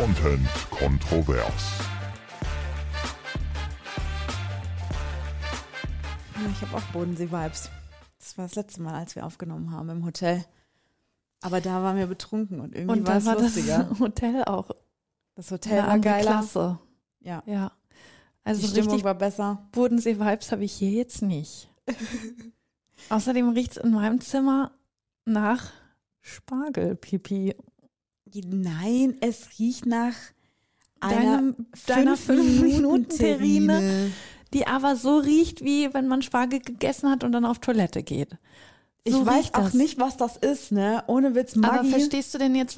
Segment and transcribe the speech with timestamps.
[0.00, 1.78] Content kontrovers.
[6.52, 7.70] Ich habe auch Bodensee-Vibes.
[8.18, 10.44] Das war das letzte Mal, als wir aufgenommen haben im Hotel.
[11.40, 13.84] Aber da waren wir betrunken und irgendwie Und war es war lustiger.
[13.84, 14.70] das Hotel auch
[15.34, 16.30] Das Hotel war geiler.
[16.30, 16.78] Klasse.
[17.20, 17.72] Ja, Ja.
[17.88, 17.94] die
[18.44, 19.66] Also Stimmung richtig war besser.
[19.72, 21.70] Bodensee-Vibes habe ich hier jetzt nicht.
[23.08, 24.72] Außerdem riecht es in meinem Zimmer
[25.24, 25.70] nach
[26.20, 27.54] Spargelpipi.
[28.34, 30.14] Nein, es riecht nach
[31.00, 31.54] einer
[31.86, 34.10] deiner fünf Minuten 5-Minuten-Terrine,
[34.52, 38.30] die aber so riecht, wie wenn man Spargel gegessen hat und dann auf Toilette geht.
[39.04, 39.74] Ich So weiß riecht auch das.
[39.74, 41.04] nicht, was das ist, ne?
[41.06, 41.90] Ohne Witz, Aber Maggi.
[41.90, 42.76] verstehst du denn jetzt,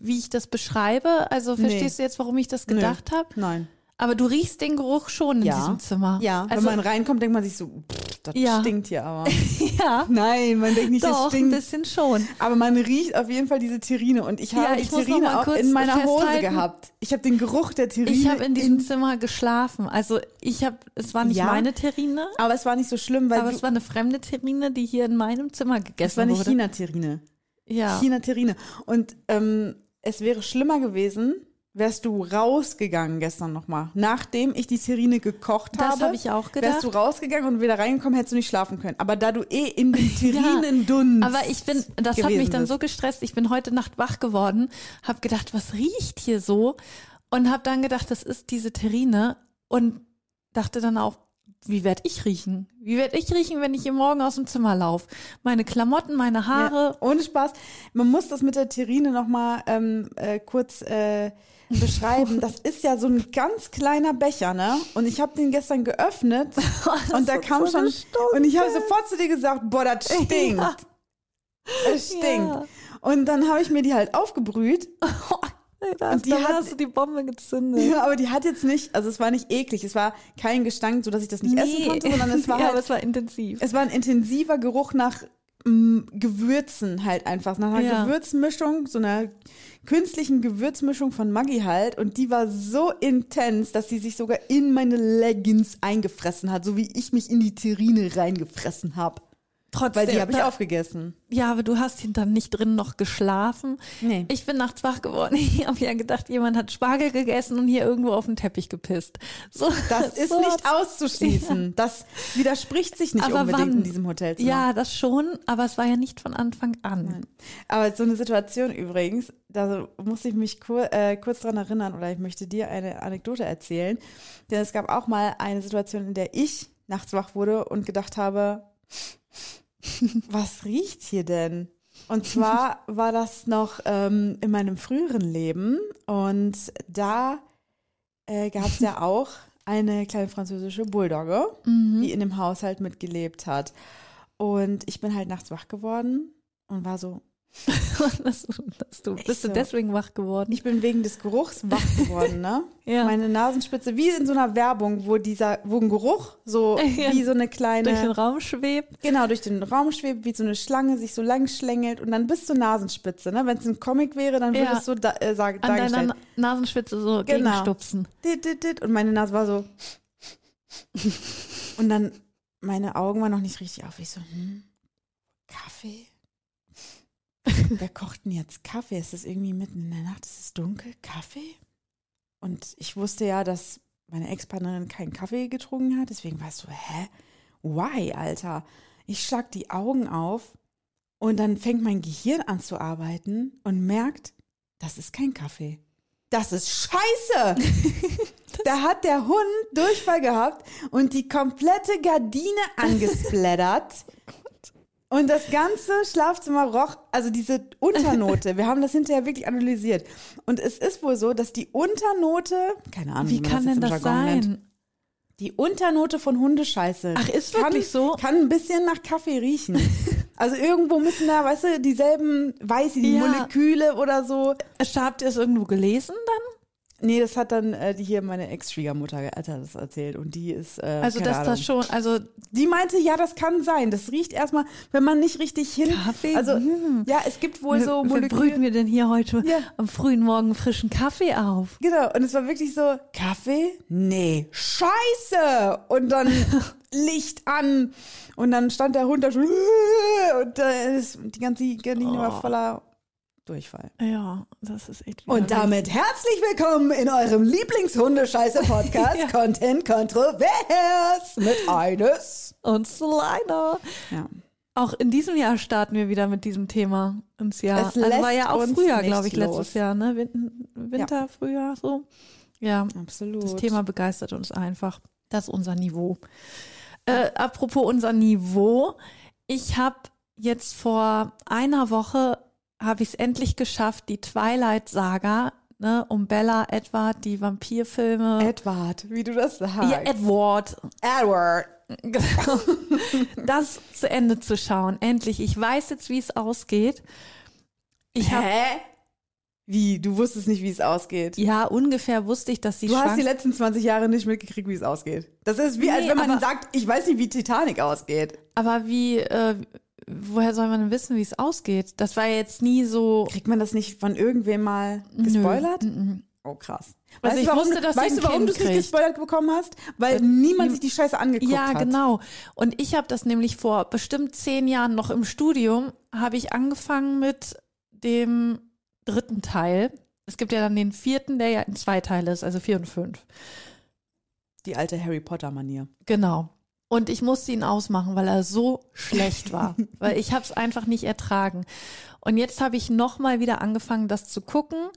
[0.00, 1.30] wie ich das beschreibe?
[1.30, 1.68] Also Nee.
[1.68, 3.28] verstehst du jetzt, warum ich das gedacht habe?
[3.36, 3.68] Nein.
[3.98, 5.56] Aber du riechst den Geruch schon in Ja.
[5.58, 6.18] diesem Zimmer.
[6.22, 8.60] Ja, also, wenn man reinkommt, denkt man sich so, pff, das Ja.
[8.60, 9.30] stinkt hier aber.
[9.78, 11.54] ja, Nein, man denkt nicht, das doch, ein stinkt.
[11.54, 12.26] bisschen schon.
[12.40, 15.04] Aber man riecht auf jeden Fall diese Terrine und ich habe Ja, die ich noch
[15.04, 16.54] Terrine auch kurz in meiner Hose festhalten.
[16.54, 16.92] gehabt.
[16.98, 18.10] Ich habe den Geruch der Terrine.
[18.16, 19.88] Ich habe in diesem Zimmer geschlafen.
[19.88, 21.44] Also ich habe, es war nicht Ja.
[21.46, 24.72] meine Terrine, aber es war nicht so schlimm, weil aber es war eine fremde Terrine,
[24.72, 26.50] die hier in meinem Zimmer gegessen es war wurde.
[26.50, 27.20] China-Terrine.
[27.68, 28.00] Ja.
[28.00, 28.56] China-Terrine.
[28.86, 31.34] Und ähm, es wäre schlimmer gewesen,
[31.74, 33.90] wärst du rausgegangen gestern nochmal.
[33.94, 36.94] Nachdem ich die Terrine gekocht Das habe, habe ich auch wärst du gedacht.
[36.94, 38.96] rausgegangen und wieder reingekommen, hättest du nicht schlafen können.
[38.98, 42.78] Aber da du eh in dem Terrinendunst Aber ich bin, das hat mich dann so
[42.78, 43.22] gestresst.
[43.22, 44.68] Ich bin heute Nacht wach geworden,
[45.02, 46.76] habe gedacht, was riecht hier so?
[47.30, 50.00] Und habe dann gedacht, das ist diese Terrine und
[50.52, 51.16] dachte dann auch,
[51.64, 52.68] wie werde ich riechen?
[52.80, 55.06] Wie werde ich riechen, wenn ich hier morgen aus dem Zimmer laufe?
[55.44, 56.90] Meine Klamotten, meine Haare.
[56.90, 57.52] Ja, ohne Spaß.
[57.92, 61.30] Man muss das mit der Terrine nochmal ähm, äh, kurz äh,
[61.78, 62.40] beschreiben.
[62.40, 64.76] Das ist ja so ein ganz kleiner Becher, ne?
[64.94, 66.48] Und ich habe den gestern geöffnet
[67.14, 68.36] und da kam so schon gestunken.
[68.38, 70.58] und ich habe sofort zu dir gesagt, boah, das stinkt.
[70.58, 70.76] Ja.
[71.94, 72.26] Es stinkt.
[72.48, 72.64] Ja.
[73.00, 74.88] Und dann habe ich mir die halt aufgebrüht.
[75.98, 77.90] Da Und die da hat- hast du die Bombe gezündet.
[77.90, 81.04] Ja, aber die hat jetzt nicht, also es war nicht eklig, es war kein Gestank,
[81.04, 83.02] so dass ich das nicht essen konnte, sondern es war ja, halt aber es war
[83.02, 83.58] intensiv.
[83.60, 85.24] Es war ein intensiver Geruch nach
[85.64, 88.04] mm, Gewürzen halt einfach, nach einer Ja.
[88.04, 89.24] Gewürzmischung, so einer
[89.86, 94.72] künstlichen Gewürzmischung von Maggi halt und die war so intens, dass sie sich sogar in
[94.72, 99.22] meine Leggings eingefressen hat, so wie ich mich in die Terrine reingefressen habe.
[99.72, 100.02] Trotzdem.
[100.02, 101.16] Weil die habe ich aufgegessen.
[101.30, 103.78] Ja, aber du hast dann nicht drin noch geschlafen.
[104.02, 104.26] Nee.
[104.30, 105.36] Ich bin nachts wach geworden.
[105.42, 109.18] Ich habe ja gedacht, jemand hat Spargel gegessen und hier irgendwo auf den Teppich gepisst.
[109.50, 111.74] So, Das ist so nicht auszuschließen.
[111.74, 113.78] Das widerspricht sich nicht Aber unbedingt wann?
[113.78, 114.48] in diesem Hotelzimmer.
[114.48, 117.26] Ja, das schon, aber es war ja nicht von Anfang an.
[117.68, 122.12] Aber so eine Situation übrigens, da muss ich mich kur äh, kurz dran erinnern oder
[122.12, 123.98] ich möchte dir eine Anekdote erzählen.
[124.50, 128.18] Denn es gab auch mal eine Situation, in der ich nachts wach wurde und gedacht
[128.18, 128.64] habe,
[130.30, 131.68] was riecht hier denn?
[132.08, 136.56] Und zwar war das noch ähm, in meinem früheren Leben und
[136.88, 137.38] da
[138.26, 139.28] äh, gab es ja auch
[139.64, 143.72] eine kleine französische Bulldogge, die in dem Haushalt mitgelebt hat.
[144.36, 146.34] Und ich bin halt nachts wach geworden
[146.66, 147.22] und war so,
[148.24, 148.42] dass
[149.02, 149.48] du, bist so.
[149.48, 150.50] du deswegen wach geworden?
[150.52, 152.64] ich bin wegen des Geruchs wach geworden, ne?
[152.84, 153.04] Ja.
[153.04, 157.12] Meine Nasenspitze, wie in so einer Werbung, wo dieser, wo ein Geruch so Ja.
[157.12, 159.00] wie so eine kleine, durch den Raum schwebt.
[159.02, 162.26] genau, durch den Raum schwebt, wie so eine Schlange sich so lang schlängelt und dann
[162.26, 163.44] bis zur Nasenspitze, ne?
[163.46, 164.78] Wenn es ein Comic wäre, dann würde Ja.
[164.78, 165.92] es so da, äh, sag, An dargestellt.
[165.94, 167.50] deiner Na- Nasenspitze so Genau.
[167.50, 168.08] gegenstupsen.
[168.24, 168.82] Dit, dit, dit.
[168.82, 169.64] Und meine Nase war so.
[171.76, 172.12] Und dann,
[172.60, 173.98] meine Augen waren noch nicht richtig auf.
[173.98, 174.64] Ich so, hm,
[175.46, 176.06] Kaffee?
[177.78, 178.98] Wer kocht denn jetzt Kaffee?
[178.98, 180.26] Ist es irgendwie mitten in der Nacht?
[180.26, 180.92] Ist es dunkel?
[181.02, 181.56] Kaffee?
[182.40, 186.10] Und ich wusste ja, dass meine Ex-Partnerin keinen Kaffee getrunken hat.
[186.10, 187.08] Deswegen war es so, hä?
[187.62, 188.64] Why, Alter?
[189.06, 190.56] Ich schlag die Augen auf
[191.18, 194.34] und dann fängt mein Gehirn an zu arbeiten und merkt,
[194.78, 195.78] das ist kein Kaffee.
[196.30, 197.54] Das ist scheiße.
[198.64, 199.36] da hat der Hund
[199.74, 204.04] Durchfall gehabt und die komplette Gardine angesplattert.
[205.12, 210.06] Und das ganze Schlafzimmer roch, also diese Unternote, wir haben das hinterher wirklich analysiert.
[210.46, 212.56] Und es ist wohl so, dass die Unternote,
[212.90, 214.70] keine Ahnung, Wie kann denn das Jargon nennt, sein?
[215.38, 217.14] die Unternote von Hundescheiße.
[217.18, 218.12] Ach, ist kann, wirklich so?
[218.12, 219.76] Kann ein bisschen nach Kaffee riechen.
[220.34, 223.26] Also irgendwo müssen da, weißt du, dieselben, weiß ich, die Ja.
[223.26, 224.54] Moleküle oder so.
[224.96, 226.61] Habt ihr es irgendwo gelesen dann?
[227.02, 230.78] Nee, das hat dann äh, die hier meine Ex-Schwiegermutter hat das erzählt und die ist
[230.82, 231.46] äh, Also, dass Ahnung.
[231.46, 232.18] das schon, also
[232.52, 233.90] Die meinte, ja, das kann sein.
[233.90, 235.90] Das riecht erstmal, wenn man nicht richtig hin.
[236.04, 236.36] Kaffee?
[236.36, 237.04] Also Hm.
[237.06, 238.28] ja, es gibt wohl so wer Moleküle.
[238.40, 239.58] brüten wir denn hier heute Ja.
[239.76, 241.78] am frühen Morgen frischen Kaffee auf?
[241.80, 243.72] Genau, und es war wirklich so, Kaffee?
[243.88, 245.78] Nee, scheiße!
[245.88, 246.28] Und dann
[246.92, 247.92] Licht an.
[248.36, 249.42] Und dann stand der Hund da schon
[250.42, 250.58] und
[250.96, 252.82] ist, die ganze Gardine war voller
[253.52, 253.90] Durchfall.
[254.00, 259.26] Ja, das ist echt Und damit herzlich willkommen in eurem Lieblingshundescheiße-Podcast Ja.
[259.26, 262.54] Content Kontrovers mit Eines.
[262.62, 263.78] Und Sliner.
[264.10, 264.26] Ja.
[264.74, 267.80] Auch in diesem Jahr starten wir wieder mit diesem Thema ins Jahr.
[267.94, 269.58] Es also war ja auch früher, glaube ich, los.
[269.58, 270.16] letztes Jahr, ne?
[270.16, 272.04] Win Winter, Frühjahr, so.
[272.58, 273.42] Ja, Absolut.
[273.42, 274.98] das Thema begeistert uns einfach.
[275.28, 276.16] Das ist unser Niveau.
[277.04, 278.96] Äh, apropos unser Niveau.
[279.46, 279.96] Ich habe
[280.36, 282.38] jetzt vor einer Woche,
[282.82, 288.40] habe ich es endlich geschafft, die Twilight-Saga, ne, um Bella, Edward, die Vampirfilme.
[288.46, 289.90] Edward, wie du das sagst.
[289.90, 290.76] ja, Edward.
[291.00, 291.66] Edward.
[292.02, 292.58] Genau.
[293.44, 294.96] das zu Ende zu schauen.
[295.00, 295.40] Endlich.
[295.40, 297.02] Ich weiß jetzt, wie es ausgeht.
[298.14, 298.64] Ich habe Hä?
[299.66, 299.98] Wie?
[300.00, 301.36] Du wusstest nicht, wie es ausgeht.
[301.38, 304.74] ja ungefähr wusste ich, dass sie Du hast die letzten 20 Jahre nicht mitgekriegt, wie
[304.74, 305.30] es ausgeht.
[305.44, 308.38] Das ist wie, als Nee, wenn man aber- sagt, ich weiß nicht, wie Titanic ausgeht.
[308.54, 309.54] Aber wie, äh,
[310.08, 311.94] woher soll man denn wissen, wie es ausgeht?
[311.98, 313.26] Das war jetzt nie so.
[313.30, 315.82] Kriegt man das nicht von irgendwem mal gespoilert?
[315.82, 315.90] Nö.
[315.90, 316.22] Mhm.
[316.44, 316.94] Oh, krass.
[317.20, 319.76] Also ich du, warum, wusste, dass weißt du, warum du es nicht gespoilert bekommen hast?
[319.96, 321.78] Weil Weil niemand nie- sich die Scheiße angeguckt Ja, hat.
[321.78, 322.18] genau.
[322.56, 327.20] Und ich habe das nämlich vor bestimmt zehn Jahren noch im Studium, habe ich angefangen
[327.20, 327.54] mit
[327.92, 328.58] dem
[329.04, 329.92] dritten Teil.
[330.26, 332.88] Es gibt ja dann den vierten, der ja in zwei Teile ist, also vier und
[332.88, 333.24] fünf.
[334.66, 335.86] Die alte Harry Potter-Manier.
[336.06, 336.48] Genau.
[336.92, 339.76] Und ich musste ihn ausmachen, weil er so schlecht war.
[339.98, 341.64] weil ich habe es einfach nicht ertragen.
[342.20, 344.90] Und jetzt habe ich nochmal wieder angefangen, das zu gucken.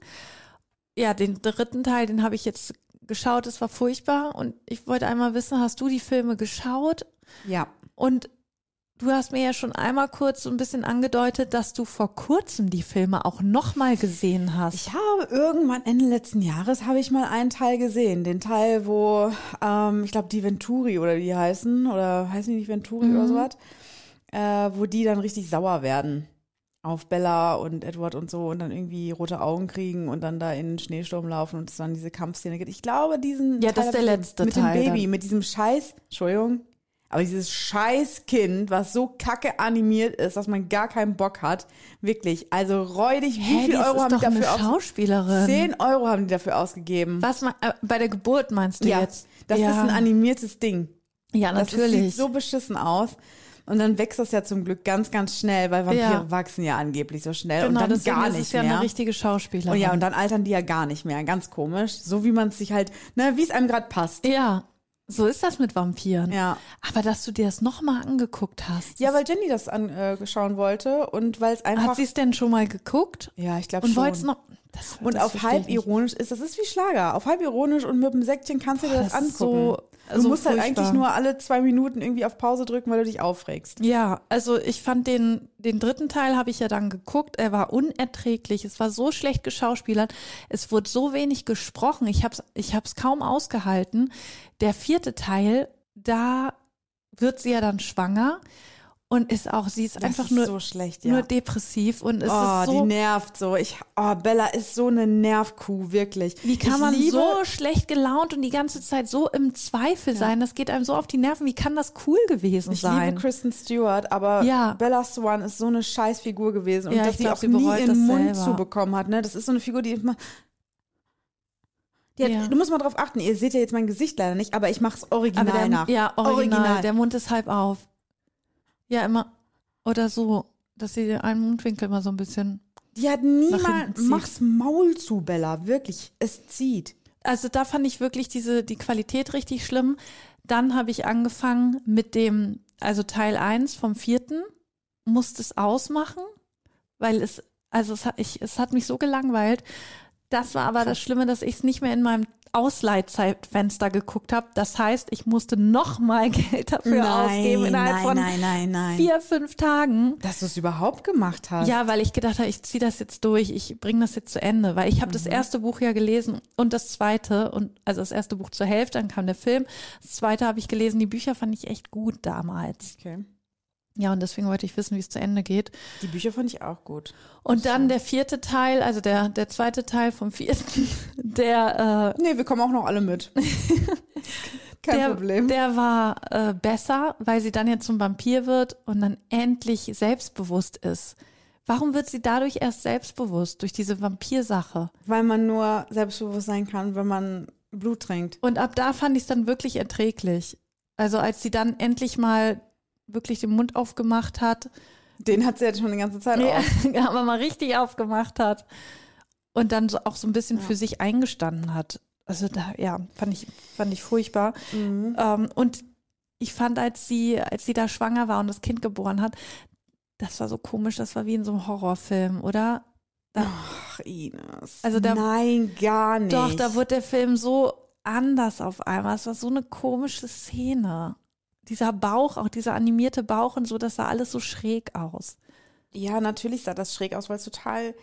[0.94, 3.46] Ja, den dritten Teil, den habe ich jetzt geschaut.
[3.46, 4.34] Es war furchtbar.
[4.34, 7.06] Und ich wollte einmal wissen, hast du die Filme geschaut?
[7.46, 7.66] Ja.
[7.94, 8.28] Und
[8.98, 12.70] du hast mir ja schon einmal kurz so ein bisschen angedeutet, dass du vor kurzem
[12.70, 14.74] die Filme auch nochmal gesehen hast.
[14.74, 18.24] Ich habe irgendwann Ende letzten Jahres habe ich mal einen Teil gesehen.
[18.24, 19.30] Den Teil, wo,
[19.62, 23.16] ähm, ich glaube, die Venturi oder wie die heißen, oder heißen die nicht Venturi Mhm.
[23.16, 23.50] oder sowas,
[24.32, 26.26] äh, wo die dann richtig sauer werden
[26.82, 30.52] auf Bella und Edward und so und dann irgendwie rote Augen kriegen und dann da
[30.52, 32.70] in den Schneesturm laufen und es dann diese Kampfszene gibt.
[32.70, 35.10] Ich glaube, diesen Ja, das Teil ist der letzte mit Teil dem Baby, dann.
[35.10, 36.60] mit diesem Scheiß, Entschuldigung,
[37.08, 41.66] aber dieses scheiß Kind, was so kacke animiert ist, dass man gar keinen Bock hat,
[42.00, 42.52] wirklich.
[42.52, 45.46] Also räudig, wie Hä, viel Euro ist haben die dafür aus Schauspielerin.
[45.46, 47.22] 10 Euro haben die dafür ausgegeben.
[47.22, 47.50] Was äh,
[47.82, 49.28] bei der Geburt meinst du ja, jetzt?
[49.46, 49.70] das ja.
[49.70, 50.88] ist ein animiertes Ding.
[51.32, 52.02] Ja, Das ist, natürlich.
[52.02, 53.10] sieht so beschissen aus.
[53.68, 56.30] Und dann wächst das ja zum Glück ganz, ganz schnell, weil Vampire Ja.
[56.30, 58.74] wachsen ja angeblich so schnell genau, und dann gar ist nicht es ja mehr.
[58.74, 59.72] eine richtige Schauspielerin.
[59.72, 61.24] und ja, und dann altern die ja gar nicht mehr.
[61.24, 61.92] Ganz komisch.
[61.94, 64.24] So wie man es sich halt, ne, wie es einem gerade passt.
[64.24, 64.64] ja,
[65.08, 66.32] so ist das mit Vampiren.
[66.32, 66.56] Ja.
[66.88, 68.98] Aber dass du dir das nochmal angeguckt hast.
[68.98, 71.88] Ja, weil Jenny das anschauen äh, wollte und weil es einfach.
[71.88, 73.30] Hat sie es denn schon mal geguckt?
[73.36, 74.02] ja, ich glaube Und schon.
[74.02, 74.38] wollt's noch.
[74.72, 77.14] Das, und das auf halb ironisch ist, das ist wie Schlager.
[77.14, 79.36] Auf halb ironisch und mit dem Säckchen kannst du dir Boah, das, das angucken.
[79.38, 79.82] so-
[80.14, 80.84] du so musst halt furchtbar.
[80.84, 83.80] eigentlich nur alle zwei Minuten irgendwie auf Pause drücken, weil du dich aufregst.
[83.80, 87.36] Ja, also ich fand den, den dritten Teil habe ich ja dann geguckt.
[87.38, 88.64] Er war unerträglich.
[88.64, 90.14] Es war so schlecht geschauspielert.
[90.48, 92.06] Es wurde so wenig gesprochen.
[92.06, 94.12] Ich habe es ich hab's kaum ausgehalten.
[94.60, 96.54] Der vierte Teil, da
[97.12, 98.40] wird sie ja dann schwanger
[99.08, 101.12] und ist auch, sie ist Das einfach ist nur, so schlecht, ja.
[101.12, 103.54] nur depressiv und es oh, ist die so, nervt so.
[103.54, 106.34] Ich, oh, Bella ist so eine Nervkuh, wirklich.
[106.42, 110.16] wie kann ich man liebe, so schlecht gelaunt und die ganze Zeit so im Zweifel
[110.16, 110.40] sein?
[110.40, 111.46] Das geht einem so auf die Nerven.
[111.46, 113.10] Wie kann das cool gewesen Ich sein?
[113.10, 114.72] liebe Kristen Stewart, aber Ja.
[114.74, 116.88] Bella Swan ist so eine Scheißfigur gewesen.
[116.88, 118.50] Und Ja, dass ich sie auch sie nie ihren Mund selber.
[118.50, 119.08] zubekommen hat.
[119.08, 119.22] Ne?
[119.22, 120.16] Das ist so eine Figur, die immer.
[122.18, 122.46] Die hat, Ja.
[122.48, 124.80] Du musst mal drauf achten, ihr seht ja jetzt mein Gesicht leider nicht, aber ich
[124.80, 125.88] mache es original der, nach.
[125.88, 126.82] Ja, original.
[126.82, 127.78] Der Mund ist halb auf.
[128.88, 129.32] Ja, immer.
[129.84, 132.60] Oder so, dass sie den einen Mundwinkel mal so ein bisschen.
[132.96, 133.96] Die hat niemand.
[133.96, 134.08] zieht.
[134.08, 135.66] Mach's Maul zu, Bella.
[135.66, 136.12] Wirklich.
[136.18, 136.94] Es zieht.
[137.22, 139.96] Also da fand ich wirklich diese, die Qualität richtig schlimm.
[140.44, 144.42] Dann habe ich angefangen mit dem, also Teil 1 vom vierten,
[145.04, 146.22] musste es ausmachen,
[146.98, 149.64] weil es, also es hat, ich, es hat mich so gelangweilt.
[150.28, 154.46] Das war aber das Schlimme, dass ich es nicht mehr in meinem Ausleihzeitfenster geguckt habe.
[154.54, 158.96] Das heißt, ich musste noch mal Geld dafür ausgeben innerhalb nein, von nein, nein, nein.
[158.96, 160.18] vier, fünf Tagen.
[160.20, 161.68] Dass du es überhaupt gemacht hast.
[161.68, 164.40] Ja, weil ich gedacht habe, ich ziehe das jetzt durch, ich bringe das jetzt zu
[164.42, 165.12] Ende, weil ich habe Mhm.
[165.14, 168.98] das erste Buch ja gelesen und das zweite und also das erste Buch zur Hälfte,
[168.98, 169.64] dann kam der Film,
[170.02, 172.96] das zweite habe ich gelesen, die Bücher fand ich echt gut damals.
[172.98, 173.24] Okay.
[173.96, 175.72] Ja, und deswegen wollte ich wissen, wie es zu Ende geht.
[176.02, 177.14] Die Bücher fand ich auch gut.
[177.42, 182.36] Und dann der vierte Teil, also der der zweite Teil vom vierten, der äh, Nee,
[182.36, 183.32] wir kommen auch noch alle mit.
[184.82, 185.48] Kein der, Problem.
[185.48, 190.76] Der war äh, besser, weil sie dann jetzt zum Vampir wird und dann endlich selbstbewusst
[190.76, 191.16] ist.
[191.64, 193.62] Warum wird sie dadurch erst selbstbewusst?
[193.62, 194.90] Durch diese Vampirsache.
[195.06, 198.38] Weil man nur selbstbewusst sein kann, wenn man Blut trinkt.
[198.40, 200.58] Und ab da fand ich es dann wirklich erträglich.
[200.96, 202.60] Also als sie dann endlich mal
[203.06, 204.70] wirklich den Mund aufgemacht hat
[205.18, 207.08] Den hat sie jetzt schon die ganze Zeit Ja, auf.
[207.08, 208.66] aber mal richtig aufgemacht hat
[209.52, 212.00] und dann so auch so ein bisschen für sich eingestanden hat.
[212.26, 213.46] Also da, ja, fand ich,
[213.76, 214.52] fand ich furchtbar.
[214.72, 215.16] Mhm.
[215.18, 215.84] Ähm, und
[216.38, 219.34] ich fand, als sie, als sie da schwanger war und das Kind geboren hat,
[220.18, 222.84] das war so komisch, das war wie in so einem Horrorfilm, oder?
[223.32, 224.80] Da, Ach, Ines.
[224.82, 226.32] Also da- Nein, gar nicht.
[226.32, 227.72] Doch, da wird der Film so
[228.02, 229.14] anders auf einmal.
[229.14, 231.16] Es war so eine komische Szene.
[231.68, 235.36] Dieser Bauch, auch dieser animierte Bauch und so, das sah alles so schräg aus.
[235.92, 237.94] Ja, natürlich sah das schräg aus, weil es total,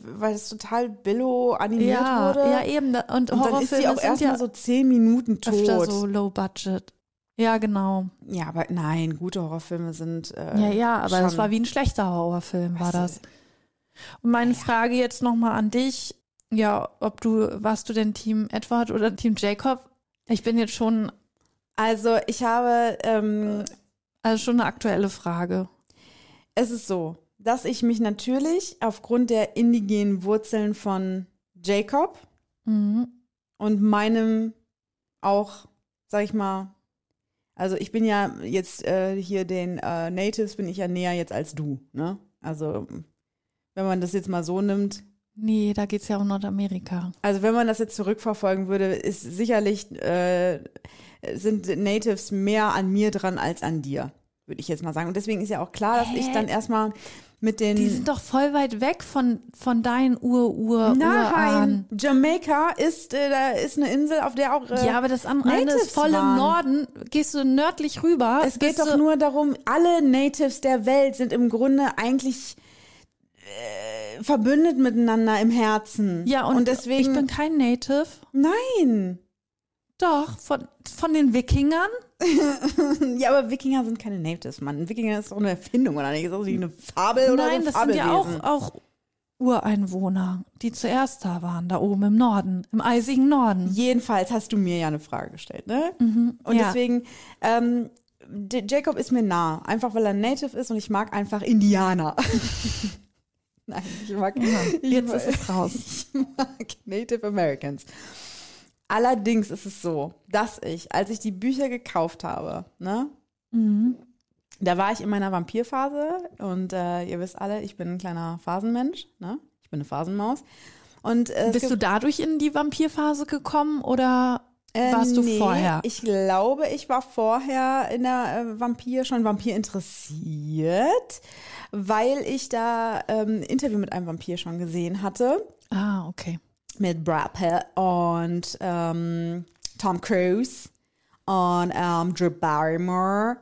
[0.00, 2.50] weil es total billo animiert Ja, wurde.
[2.50, 2.94] ja eben.
[2.94, 5.54] Und, Und dann ist sie auch erstmal ja so zehn Minuten tot.
[5.54, 6.92] öfter so low budget.
[7.36, 8.06] Ja, genau.
[8.28, 10.32] Ja, aber nein, gute Horrorfilme sind.
[10.36, 13.20] Äh, Ja, ja, aber das war wie ein schlechter Horrorfilm, war das.
[14.22, 16.14] Und meine Frage jetzt nochmal an dich.
[16.52, 19.90] Ja, ob du, warst du denn Team Edward oder Team Jacob?
[20.28, 21.10] Ich bin jetzt schon,
[21.76, 23.64] Also ich habe, ähm,
[24.22, 25.68] also schon eine aktuelle Frage.
[26.54, 31.26] es ist so, dass ich mich natürlich aufgrund der indigenen Wurzeln von
[31.62, 32.18] Jacob
[32.66, 33.08] Mhm.
[33.58, 34.52] und meinem
[35.20, 35.66] auch,
[36.06, 36.74] sag ich mal,
[37.56, 41.32] also ich bin ja jetzt äh, hier den äh, Natives bin ich ja näher jetzt
[41.32, 42.18] als du, ne?
[42.40, 42.86] Also
[43.74, 45.02] wenn man das jetzt mal so nimmt,
[45.36, 47.10] Nee, da geht's ja um Nordamerika.
[47.22, 50.60] also wenn man das jetzt zurückverfolgen würde, ist sicherlich äh,
[51.34, 54.12] sind Natives mehr an mir dran als an dir,
[54.46, 55.08] würde ich jetzt mal sagen.
[55.08, 56.34] Und deswegen ist ja auch klar, dass ich Hä?
[56.34, 56.92] dann erstmal
[57.40, 60.98] mit den Die sind doch voll weit weg von, von deinen Ur-Ur-Uran.
[60.98, 65.26] Nein, Jamaika ist äh, da ist eine Insel, auf der auch äh, Ja, aber das
[65.26, 66.36] andere Natives ist voll im waren.
[66.36, 66.86] Norden.
[67.10, 68.42] Gehst du nördlich rüber?
[68.44, 72.56] Es geht doch nur darum, alle Natives der Welt sind im Grunde eigentlich
[73.44, 76.26] äh, verbündet miteinander im Herzen.
[76.26, 77.00] Ja, und, deswegen.
[77.00, 78.06] ich bin kein Native.
[78.32, 79.18] nein.
[79.98, 81.90] Doch, von, von den Wikingern.
[83.18, 84.78] Ja, aber Wikinger sind keine Natives, Mann.
[84.78, 86.24] Ein Wikinger ist doch eine Erfindung, oder nicht?
[86.24, 88.72] Ist das nicht eine Fabel oder Nein, so das sind ja auch, auch
[89.38, 93.68] Ureinwohner, die zuerst da waren, da oben im Norden, im eisigen Norden.
[93.72, 95.92] Jedenfalls hast du mir ja eine Frage gestellt, ne?
[95.98, 96.66] Mhm, Und ja.
[96.66, 97.02] deswegen,
[97.40, 97.90] ähm,
[98.68, 102.16] Jacob ist mir nah, einfach weil er Native ist und ich mag einfach Indianer.
[103.66, 105.74] Nein, ich mag, ich Jetzt mag, ist es raus.
[106.12, 107.84] ich mag Native Americans.
[108.88, 113.06] Allerdings ist es so, dass ich, als ich die Bücher gekauft habe, ne,
[113.50, 113.96] Mhm.
[114.60, 118.38] da war ich in meiner Vampirphase und äh, ihr wisst alle, ich bin ein kleiner
[118.44, 119.38] Phasenmensch, ne?
[119.62, 120.42] Ich bin eine Phasenmaus.
[121.02, 125.80] Und äh, Bist du dadurch in die Vampirphase gekommen oder Äh, warst du nee, vorher?
[125.84, 131.20] Ich glaube, ich war vorher in der äh, Vampir schon Vampir interessiert,
[131.72, 136.38] weil ich da ähm, ein Interview mit einem Vampir schon gesehen hatte Ah, okay.
[136.80, 139.44] Mit Brad Pitt und ähm,
[139.78, 140.68] Tom Cruise
[141.26, 143.36] und ähm, Drew Barrymore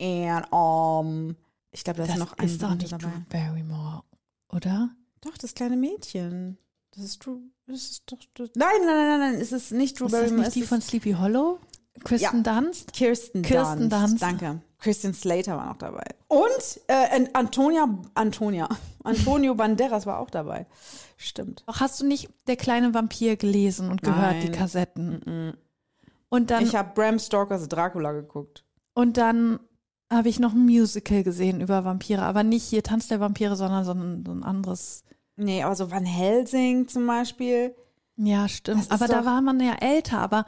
[0.00, 1.36] und ähm,
[1.72, 3.04] ich glaube, da ist Das noch ein ist doch nicht dabei.
[3.04, 4.02] Drew Barrymore,
[4.48, 4.90] oder?
[5.20, 6.58] Doch, das kleine Mädchen.
[6.92, 7.38] Das ist Drew.
[7.66, 8.18] Das ist doch.
[8.34, 10.38] Das, nein, nein, nein, nein, nein, es ist nicht Drew Ist das Barrymore.
[10.40, 11.60] nicht es die von Sleepy Hollow?
[12.02, 12.92] Kristen Dunst?
[12.92, 14.20] Kirsten, Kirsten Dunst.
[14.20, 14.22] Dunst.
[14.22, 14.60] Danke.
[14.80, 16.04] Christian Slater war noch dabei.
[16.28, 18.68] Und äh, An- Antonia, Antonia,
[19.04, 20.66] Antonio Banderas war auch dabei.
[21.16, 21.62] Stimmt.
[21.66, 24.52] Doch hast du nicht Der kleine Vampir gelesen und gehört, die Nein.
[24.58, 25.54] Kassetten?
[26.28, 28.64] Und dann, Ich habe Bram Stokers Dracula geguckt.
[28.94, 29.60] und dann
[30.12, 33.84] habe ich noch ein Musical gesehen über Vampire, aber nicht hier Tanz der Vampire, sondern
[33.84, 35.04] so ein, so ein anderes.
[35.36, 37.74] Nee, aber so Van Helsing zum Beispiel.
[38.16, 38.90] Ja, stimmt.
[38.90, 40.46] Aber da war man ja älter, aber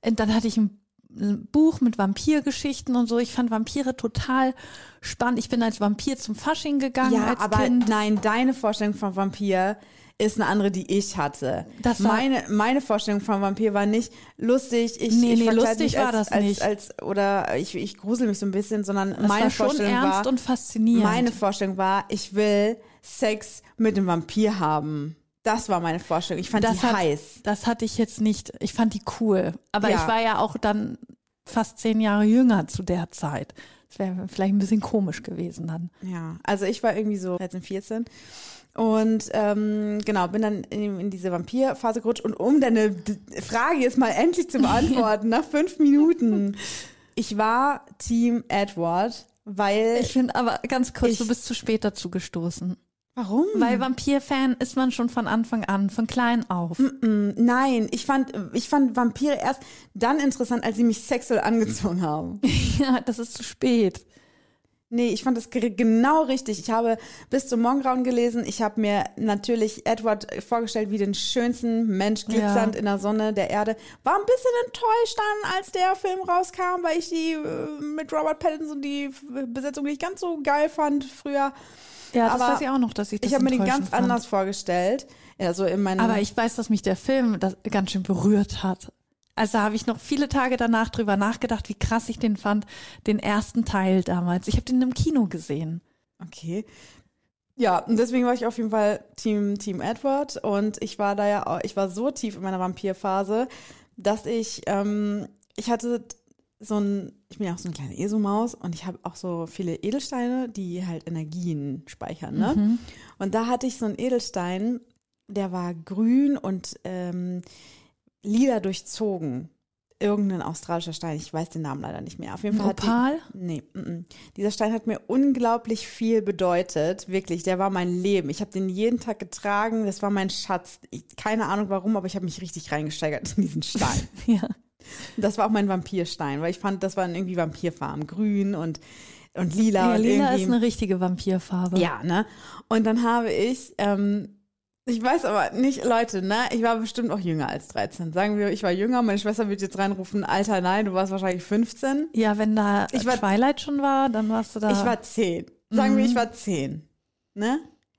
[0.00, 0.80] äh, dann hatte ich ein,
[1.18, 3.18] ein Buch mit Vampirgeschichten und so.
[3.18, 4.54] Ich fand Vampire total
[5.00, 5.38] spannend.
[5.38, 7.88] Ich bin als Vampir zum Fasching gegangen Ja, als aber Kind.
[7.88, 9.76] nein, deine Vorstellung von Vampir
[10.18, 11.66] ist eine andere, die ich hatte.
[11.82, 14.98] Das war- meine, meine Vorstellung von Vampir war nicht lustig.
[15.00, 16.62] Ich, Nee, ich nee, lustig war als, das als, nicht.
[16.62, 19.92] Als, oder ich, ich grusel mich so ein bisschen, sondern Das meine war schon Vorstellung
[19.92, 21.04] ernst war, und faszinierend.
[21.04, 25.16] Meine Vorstellung war, ich will Sex mit einem Vampir haben.
[25.46, 26.40] Das war meine Vorstellung.
[26.40, 27.20] Ich fand das die hat, heiß.
[27.44, 28.52] Das hatte ich jetzt nicht.
[28.58, 29.52] Ich fand die cool.
[29.70, 29.96] Aber Ja.
[30.02, 30.98] ich war ja auch dann
[31.46, 33.54] fast zehn Jahre jünger zu der Zeit.
[33.88, 35.90] Das wäre vielleicht ein bisschen komisch gewesen dann.
[36.02, 38.04] Ja, also ich war irgendwie so 13, 14.
[38.74, 42.24] Und ähm, genau, bin dann in, in diese Vampirphase gerutscht.
[42.24, 42.96] Und um deine
[43.40, 46.56] Frage jetzt mal endlich zu beantworten, nach fünf Minuten.
[47.14, 49.98] Ich war Team Edward, weil.
[50.00, 52.76] Ich finde aber ganz kurz, Ich- du bist zu spät dazu gestoßen.
[53.16, 53.46] Warum?
[53.54, 56.78] Weil Vampir-Fan ist man schon von Anfang an, von klein auf.
[56.78, 59.60] Mm, Nein, ich fand, ich fand Vampire erst
[59.94, 62.40] dann interessant, als sie mich sexuell angezogen haben.
[62.78, 64.04] Ja, das ist zu spät.
[64.90, 66.60] Nee, ich fand das ge- genau richtig.
[66.60, 66.96] Ich habe
[67.30, 68.44] bis zum Morgengrauen gelesen.
[68.46, 72.78] Ich habe mir natürlich Edward vorgestellt wie den schönsten Mensch, glitzernd Ja.
[72.78, 73.76] in der Sonne der Erde.
[74.04, 78.38] War ein bisschen enttäuscht dann, als der Film rauskam, weil ich die äh, mit Robert
[78.38, 79.10] Pattinson die
[79.48, 81.52] Besetzung nicht ganz so geil fand früher.
[82.16, 83.90] Ja, das Aber weiß ich auch noch, dass ich das Ich habe mir den ganz
[83.90, 84.02] fand.
[84.02, 85.06] anders vorgestellt.
[85.38, 88.92] Also in meinem Aber ich weiß, dass mich der Film das ganz schön berührt hat.
[89.34, 92.64] Also habe ich noch viele Tage danach drüber nachgedacht, wie krass ich den fand,
[93.06, 94.48] den ersten Teil damals.
[94.48, 95.82] Ich habe den im Kino gesehen.
[96.22, 96.64] Okay.
[97.54, 101.26] Ja, und deswegen war ich auf jeden Fall Team, Team Edward und ich war da
[101.26, 103.48] ja auch, ich war so tief in meiner Vampirphase,
[103.96, 106.04] dass ich, ähm, ich hatte
[106.60, 109.46] so ein, ich bin ja auch so eine kleine ESO-Maus und ich habe auch so
[109.46, 112.54] viele Edelsteine, die halt Energien speichern, ne?
[112.56, 112.78] Mhm.
[113.18, 114.80] Und da hatte ich so einen Edelstein,
[115.28, 117.42] der war grün und ähm,
[118.22, 119.48] lila durchzogen.
[119.98, 122.34] Irgendein australischer Stein, ich weiß den Namen leider nicht mehr.
[122.34, 123.18] Auf jeden Fall die, Opal?
[123.32, 124.04] Nee, mm, mm.
[124.36, 127.08] dieser Stein hat mir unglaublich viel bedeutet.
[127.08, 128.28] Wirklich, der war mein Leben.
[128.28, 129.86] Ich habe den jeden Tag getragen.
[129.86, 130.80] Das war mein Schatz.
[130.90, 134.08] Ich, keine Ahnung warum, aber ich habe mich richtig reingesteigert in diesen Stein.
[134.26, 134.46] Ja.
[135.16, 138.06] Das war auch mein Vampirstein, weil ich fand, das waren irgendwie Vampirfarben.
[138.06, 138.80] Grün und,
[139.34, 139.90] und lila.
[139.92, 141.78] ja lila ist eine richtige Vampirfarbe.
[141.78, 142.26] ja, ne?
[142.68, 144.28] Und dann habe ich, ähm,
[144.88, 146.36] ich weiß aber nicht, Leute, ne?
[146.52, 148.12] Ich war bestimmt auch jünger als 13.
[148.12, 151.42] Sagen wir, ich war jünger, meine Schwester wird jetzt reinrufen, Alter, nein, du warst wahrscheinlich
[151.42, 152.08] 15.
[152.14, 154.70] Ja, wenn da Ich war- Twilight schon war, dann warst du da.
[154.70, 155.46] Ich war 10.
[155.70, 156.88] Sagen wir, ich war 10.
[157.34, 157.58] Ne?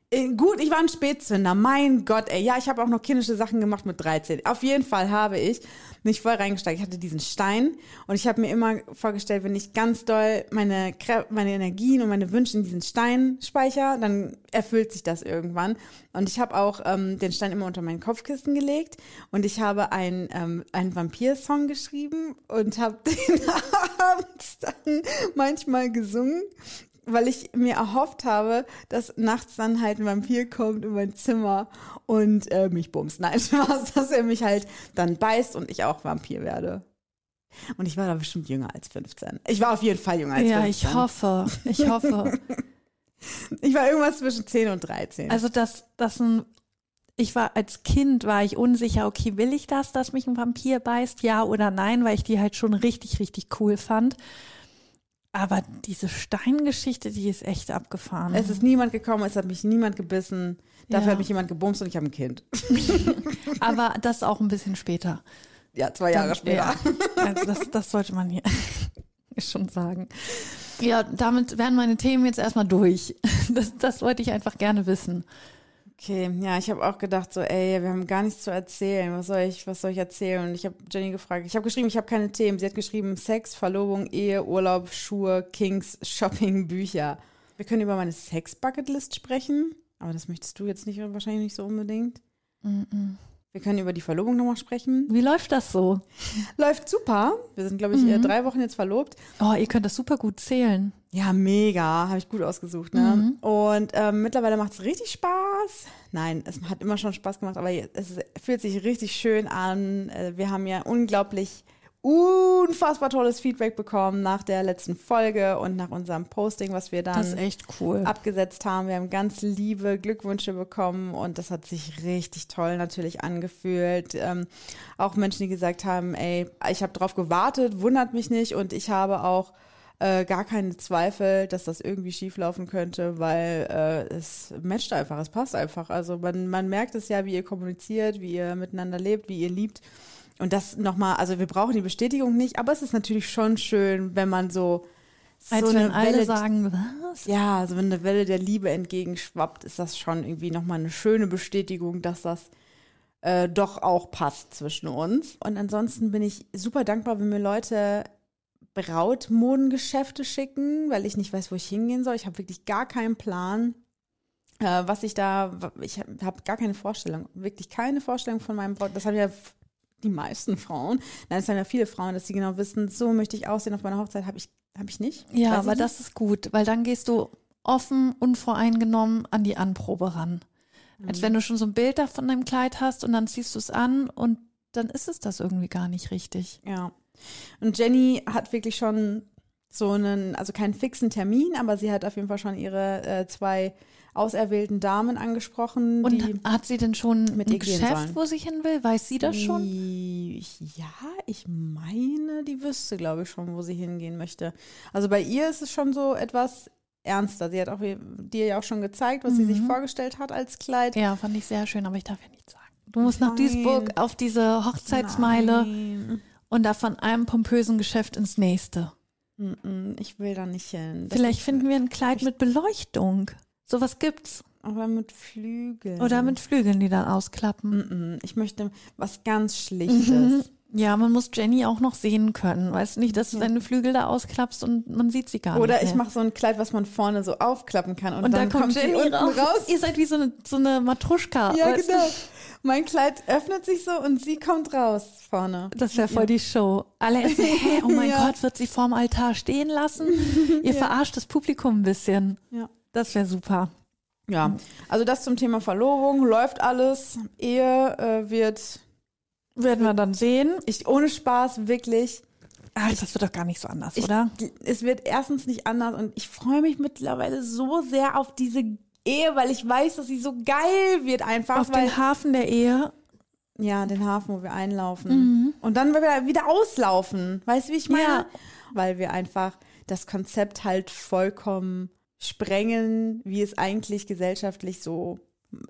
[0.10, 1.54] Äh, Gut, ich war ein Spätzünder.
[1.54, 2.42] Mein Gott, ey.
[2.42, 4.46] Ja, ich habe auch noch kindische Sachen gemacht mit 13.
[4.46, 5.60] Auf jeden Fall habe ich
[6.04, 6.80] mich voll reingesteigt.
[6.80, 7.76] Ich hatte diesen Stein
[8.08, 10.94] und ich habe mir immer vorgestellt, wenn ich ganz doll meine,
[11.30, 15.78] meine Energien und meine Wünsche in diesen Stein speichere, dann erfüllt sich das irgendwann.
[16.14, 18.98] Und ich habe auch ähm, den Stein immer unter mein Kopfkissen gelegt
[19.32, 23.42] und ich habe ein, ähm, einen Vampir-Song geschrieben und habe den
[24.00, 25.02] abends dann
[25.36, 26.42] manchmal gesungen
[27.08, 31.70] weil ich mir erhofft habe, dass nachts dann halt ein Vampir kommt in mein Zimmer
[32.06, 33.20] und äh, mich bumst.
[33.20, 36.84] Nein, Spaß, dass er mich halt dann beißt und ich auch Vampir werde.
[37.78, 39.40] Und ich war da bestimmt jünger als 15.
[39.48, 40.70] Ich war auf jeden Fall jünger als ja, 15.
[40.70, 41.46] ich hoffe.
[41.66, 42.40] Ich hoffe.
[43.62, 45.32] Ich war irgendwas zwischen 10 und 13.
[45.32, 46.46] Also dass das ein
[47.20, 50.80] ich war als Kind war ich unsicher, okay, will ich das, dass mich ein Vampir
[50.80, 54.16] beißt, ja oder nein, weil ich die halt schon richtig richtig cool fand.
[55.38, 58.34] Aber diese Steingeschichte, die ist echt abgefahren.
[58.34, 60.58] es ist niemand gekommen, es hat mich niemand gebissen.
[60.90, 61.12] Dafür Ja.
[61.12, 62.44] hat mich jemand gebumst und ich habe ein Kind.
[63.60, 65.24] Aber das auch ein bisschen später.
[65.74, 66.56] Ja, zwei Jahre Dann- später.
[66.56, 66.76] Ja.
[67.24, 68.42] Also das, das sollte man hier
[69.38, 70.08] schon sagen.
[70.80, 73.16] Ja, damit wären meine Themen jetzt erstmal durch.
[73.50, 75.24] Das, das wollte ich einfach gerne wissen.
[76.00, 79.12] Okay, ja, ich habe auch gedacht so, ey, wir haben gar nichts zu erzählen.
[79.14, 80.48] Was soll ich, was soll ich erzählen?
[80.48, 81.46] Und ich habe Jenny gefragt.
[81.48, 82.60] Ich habe geschrieben, ich habe keine Themen.
[82.60, 87.18] Sie hat geschrieben Sex, Verlobung, Ehe, Urlaub, Schuhe, Kings, Shopping, Bücher.
[87.58, 91.66] Wir können über meine Sex-Bucketlist sprechen, aber das möchtest du jetzt nicht wahrscheinlich nicht so
[91.66, 92.22] unbedingt.
[93.54, 95.08] Wir können über die Verlobung nochmal sprechen.
[95.10, 96.02] Wie läuft das so?
[96.58, 97.34] Läuft super.
[97.56, 99.16] Wir sind, glaube ich, äh, drei Wochen jetzt verlobt.
[99.40, 100.92] Oh, ihr könnt das super gut zählen.
[101.10, 102.08] Ja, mega.
[102.10, 103.34] Habe ich gut ausgesucht, ne?
[103.42, 105.32] Und ähm, mittlerweile macht es richtig Spaß.
[106.12, 110.10] Nein, es hat immer schon Spaß gemacht, aber es fühlt sich richtig schön an.
[110.10, 111.64] Äh, Wir haben ja unglaublich,
[112.02, 117.38] unfassbar tolles Feedback bekommen nach der letzten Folge und nach unserem Posting, was wir dann
[117.80, 118.04] cool.
[118.06, 118.88] abgesetzt haben.
[118.88, 124.16] Wir haben ganz liebe Glückwünsche bekommen und das hat sich richtig toll natürlich angefühlt.
[124.16, 124.48] Ähm,
[124.98, 128.90] auch Menschen, die gesagt haben, ey, ich habe drauf gewartet, wundert mich nicht und ich
[128.90, 129.52] habe auch
[130.00, 135.30] äh, gar keine Zweifel, dass das irgendwie schieflaufen könnte, weil äh, es matcht einfach, es
[135.30, 135.90] passt einfach.
[135.90, 139.50] Also man, man merkt es ja, wie ihr kommuniziert, wie ihr miteinander lebt, wie ihr
[139.50, 139.82] liebt.
[140.40, 144.16] Und das nochmal, also wir brauchen die Bestätigung nicht, aber es ist natürlich schon schön,
[144.16, 144.86] wenn man so,
[145.50, 147.26] Als so wenn eine alle Welle, sagen, was?
[147.26, 151.26] ja, also wenn eine Welle der Liebe entgegenschwappt, ist das schon irgendwie nochmal eine schöne
[151.26, 152.52] Bestätigung, dass das
[153.22, 155.38] äh, doch auch passt zwischen uns.
[155.44, 158.04] Und ansonsten bin ich super dankbar, wenn mir Leute
[158.78, 162.16] Brautmodengeschäfte schicken, weil ich nicht weiß, wo ich hingehen soll.
[162.16, 163.74] Ich habe wirklich gar keinen Plan,
[164.60, 168.76] äh, was ich da, ich habe hab gar keine Vorstellung, wirklich keine Vorstellung von meinem
[168.76, 168.92] Braut.
[168.94, 169.30] Das haben ja
[170.04, 171.00] die meisten Frauen.
[171.30, 173.82] Nein, es haben ja viele Frauen, dass sie genau wissen, so möchte ich aussehen auf
[173.82, 175.26] meiner Hochzeit, habe ich, hab ich nicht.
[175.34, 175.82] Ja, Weiß aber nicht.
[175.82, 177.30] das ist gut, weil dann gehst du
[177.64, 180.42] offen, unvoreingenommen an die Anprobe ran.
[181.06, 183.54] Als wenn du schon so ein Bild da von deinem Kleid hast und dann ziehst
[183.54, 184.40] du es an und
[184.72, 186.60] dann ist es das irgendwie gar nicht richtig.
[186.66, 186.92] Ja.
[187.60, 189.24] Und Jenny hat wirklich schon
[189.70, 193.28] so einen, also keinen fixen Termin, aber sie hat auf jeden Fall schon ihre äh,
[193.28, 193.74] zwei
[194.14, 196.04] auserwählten Damen angesprochen.
[196.04, 198.84] Und hat sie denn schon mit ein Geschäft, wo sie hin will?
[198.84, 199.64] Weiß sie das schon?
[199.64, 200.86] Ja,
[201.28, 204.54] ich meine, die wüsste, glaube ich, schon, wo sie hingehen möchte.
[204.92, 206.70] Also bei ihr ist es schon so etwas
[207.04, 207.50] ernster.
[207.50, 210.96] Sie hat auch dir ja auch schon gezeigt, was sie sich vorgestellt hat als Kleid.
[210.96, 212.66] Ja, fand ich sehr schön, aber ich darf ja nichts sagen.
[212.88, 213.38] Du musst nach Nein.
[213.38, 216.22] Duisburg auf diese Hochzeitsmeile Nein.
[216.50, 218.92] Und da von einem pompösen Geschäft ins nächste.
[220.00, 221.10] Ich will da nicht hin.
[221.10, 223.30] Das Vielleicht finden wir ein Kleid mit Beleuchtung.
[223.66, 224.44] Sowas gibt's.
[224.64, 226.02] Aber mit Flügeln.
[226.02, 228.20] Oder mit Flügeln, die dann ausklappen.
[228.24, 230.52] Ich möchte was ganz Schlichtes.
[230.74, 232.74] Ja, man muss Jenny auch noch sehen können.
[232.74, 235.76] Weißt du nicht, dass du deine Flügel da ausklappst und man sieht sie gar Oder
[235.76, 235.84] nicht.
[235.84, 236.04] ich mehr.
[236.04, 238.14] mache so ein Kleid, was man vorne so aufklappen kann.
[238.14, 239.38] Und, und dann da kommt sie Jenny unten raus.
[239.38, 239.70] raus.
[239.70, 241.54] Ihr seid wie so eine, so eine Matruschka.
[241.56, 242.04] Ja, weißt genau.
[242.64, 245.70] Mein Kleid öffnet sich so und sie kommt raus vorne.
[245.78, 246.86] Das wäre voll die Show.
[247.00, 248.26] Alle essen, hä, oh mein Ja.
[248.26, 250.08] Gott, wird sie vorm Altar stehen lassen?
[250.64, 252.38] Ihr verarscht das Publikum ein bisschen.
[252.52, 252.70] Ja.
[252.92, 253.70] Das wäre super.
[254.30, 254.58] Ja,
[254.90, 256.26] also das zum Thema Verlobung.
[256.26, 257.18] Läuft alles.
[257.38, 258.80] Ehe äh, wird,
[259.58, 260.54] Werden wir dann sehen.
[260.66, 262.22] ich ohne Spaß, wirklich.
[262.76, 264.30] Ach, das wird doch gar nicht so anders, Ich, oder?
[264.64, 268.64] Es wird erstens nicht anders und ich freue mich mittlerweile so sehr auf diese
[269.04, 271.58] Ehe, weil ich weiß, dass sie so geil wird einfach.
[271.58, 272.94] Auf den Hafen der Ehe.
[273.58, 275.56] Ja, den Hafen, wo wir einlaufen.
[275.62, 277.42] Und dann wieder, wieder auslaufen.
[277.46, 278.04] Weißt du, wie ich meine?
[278.04, 278.26] Ja.
[278.74, 281.90] Weil wir einfach das Konzept halt vollkommen
[282.20, 285.20] sprengen, wie es eigentlich gesellschaftlich so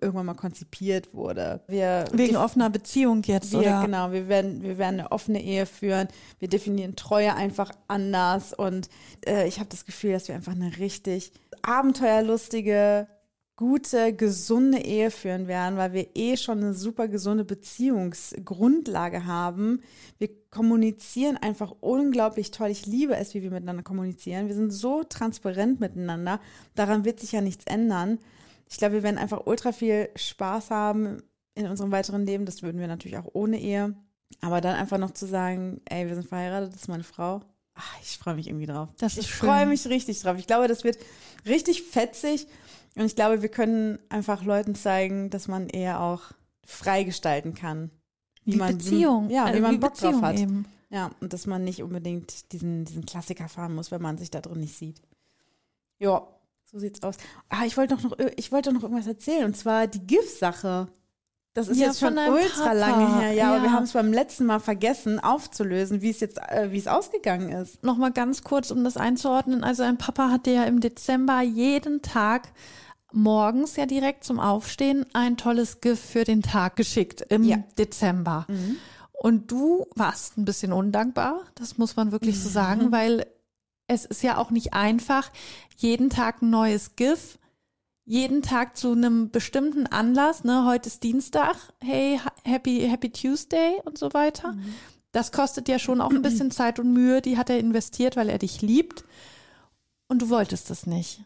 [0.02, 1.62] irgendwann mal konzipiert wurde.
[1.68, 3.82] Wir Wegen offener Beziehung jetzt, wir, oder?
[3.84, 6.08] genau, wir werden, wir werden eine offene Ehe führen.
[6.40, 8.54] Wir definieren Treue einfach anders.
[8.54, 8.90] Und
[9.26, 13.08] äh, ich habe das Gefühl, dass wir einfach eine richtig abenteuerlustige,
[13.56, 19.82] gute, gesunde Ehe führen werden, weil wir eh schon eine super gesunde Beziehungsgrundlage haben.
[20.20, 22.70] Wir kommunizieren einfach unglaublich toll.
[22.70, 24.48] Ich liebe es, wie wir miteinander kommunizieren.
[24.48, 26.40] Wir sind so transparent miteinander.
[26.76, 28.20] Daran wird sich ja nichts ändern.
[28.70, 31.24] Ich glaube, wir werden einfach ultra viel Spaß haben
[31.56, 32.46] in unserem weiteren Leben.
[32.46, 33.96] Das würden wir natürlich auch ohne Ehe.
[34.42, 37.42] Aber dann einfach noch zu sagen, ey, wir sind verheiratet, das ist meine Frau.
[37.76, 38.90] Ach, ich freue mich irgendwie drauf.
[38.98, 40.38] Das ich freue mich richtig drauf.
[40.38, 40.98] Ich glaube, das wird
[41.46, 42.48] richtig fetzig.
[42.96, 46.24] Und ich glaube, wir können einfach Leuten zeigen, dass man eher auch
[46.66, 47.92] frei gestalten kann.
[48.44, 49.30] Wie Die man, Beziehung.
[49.30, 50.40] Wie, ja, wie äh, man die Bock Beziehung drauf hat.
[50.40, 50.66] Eben.
[50.90, 54.42] Ja, und dass man nicht unbedingt diesen, diesen Klassiker fahren muss, wenn man sich da
[54.42, 55.02] drin nicht sieht.
[56.00, 56.28] Ja,
[56.72, 57.16] so sieht's aus.
[57.50, 60.88] Ah, ich wollte doch noch, ich wollte noch irgendwas erzählen, und zwar die GIF-Sache.
[61.54, 62.74] Das ist Ja, jetzt schon ultra Papa.
[62.74, 63.74] lange her, ja, aber wir Ja.
[63.74, 67.84] haben es beim letzten Mal vergessen aufzulösen, wie es jetzt, äh, wie es ausgegangen ist.
[67.84, 69.64] Nochmal ganz kurz, um das einzuordnen.
[69.64, 72.50] Also ein Papa hat dir ja im Dezember jeden Tag
[73.12, 77.58] morgens ja direkt zum Aufstehen ein tolles GIF für den Tag geschickt im Ja.
[77.78, 78.46] Dezember.
[79.14, 83.26] Und du warst ein bisschen undankbar, das muss man wirklich so sagen, weil
[83.88, 85.32] es ist ja auch nicht einfach,
[85.78, 87.38] jeden Tag ein neues GIF,
[88.06, 93.82] jeden Tag zu einem bestimmten Anlass, ne, heute ist Dienstag, hey, ha- happy, happy Tuesday
[93.86, 94.56] und so weiter.
[95.12, 98.30] Das kostet ja schon auch ein bisschen Zeit und Mühe, die hat er investiert, weil
[98.30, 99.04] er dich liebt.
[100.08, 101.22] Und du wolltest es nicht.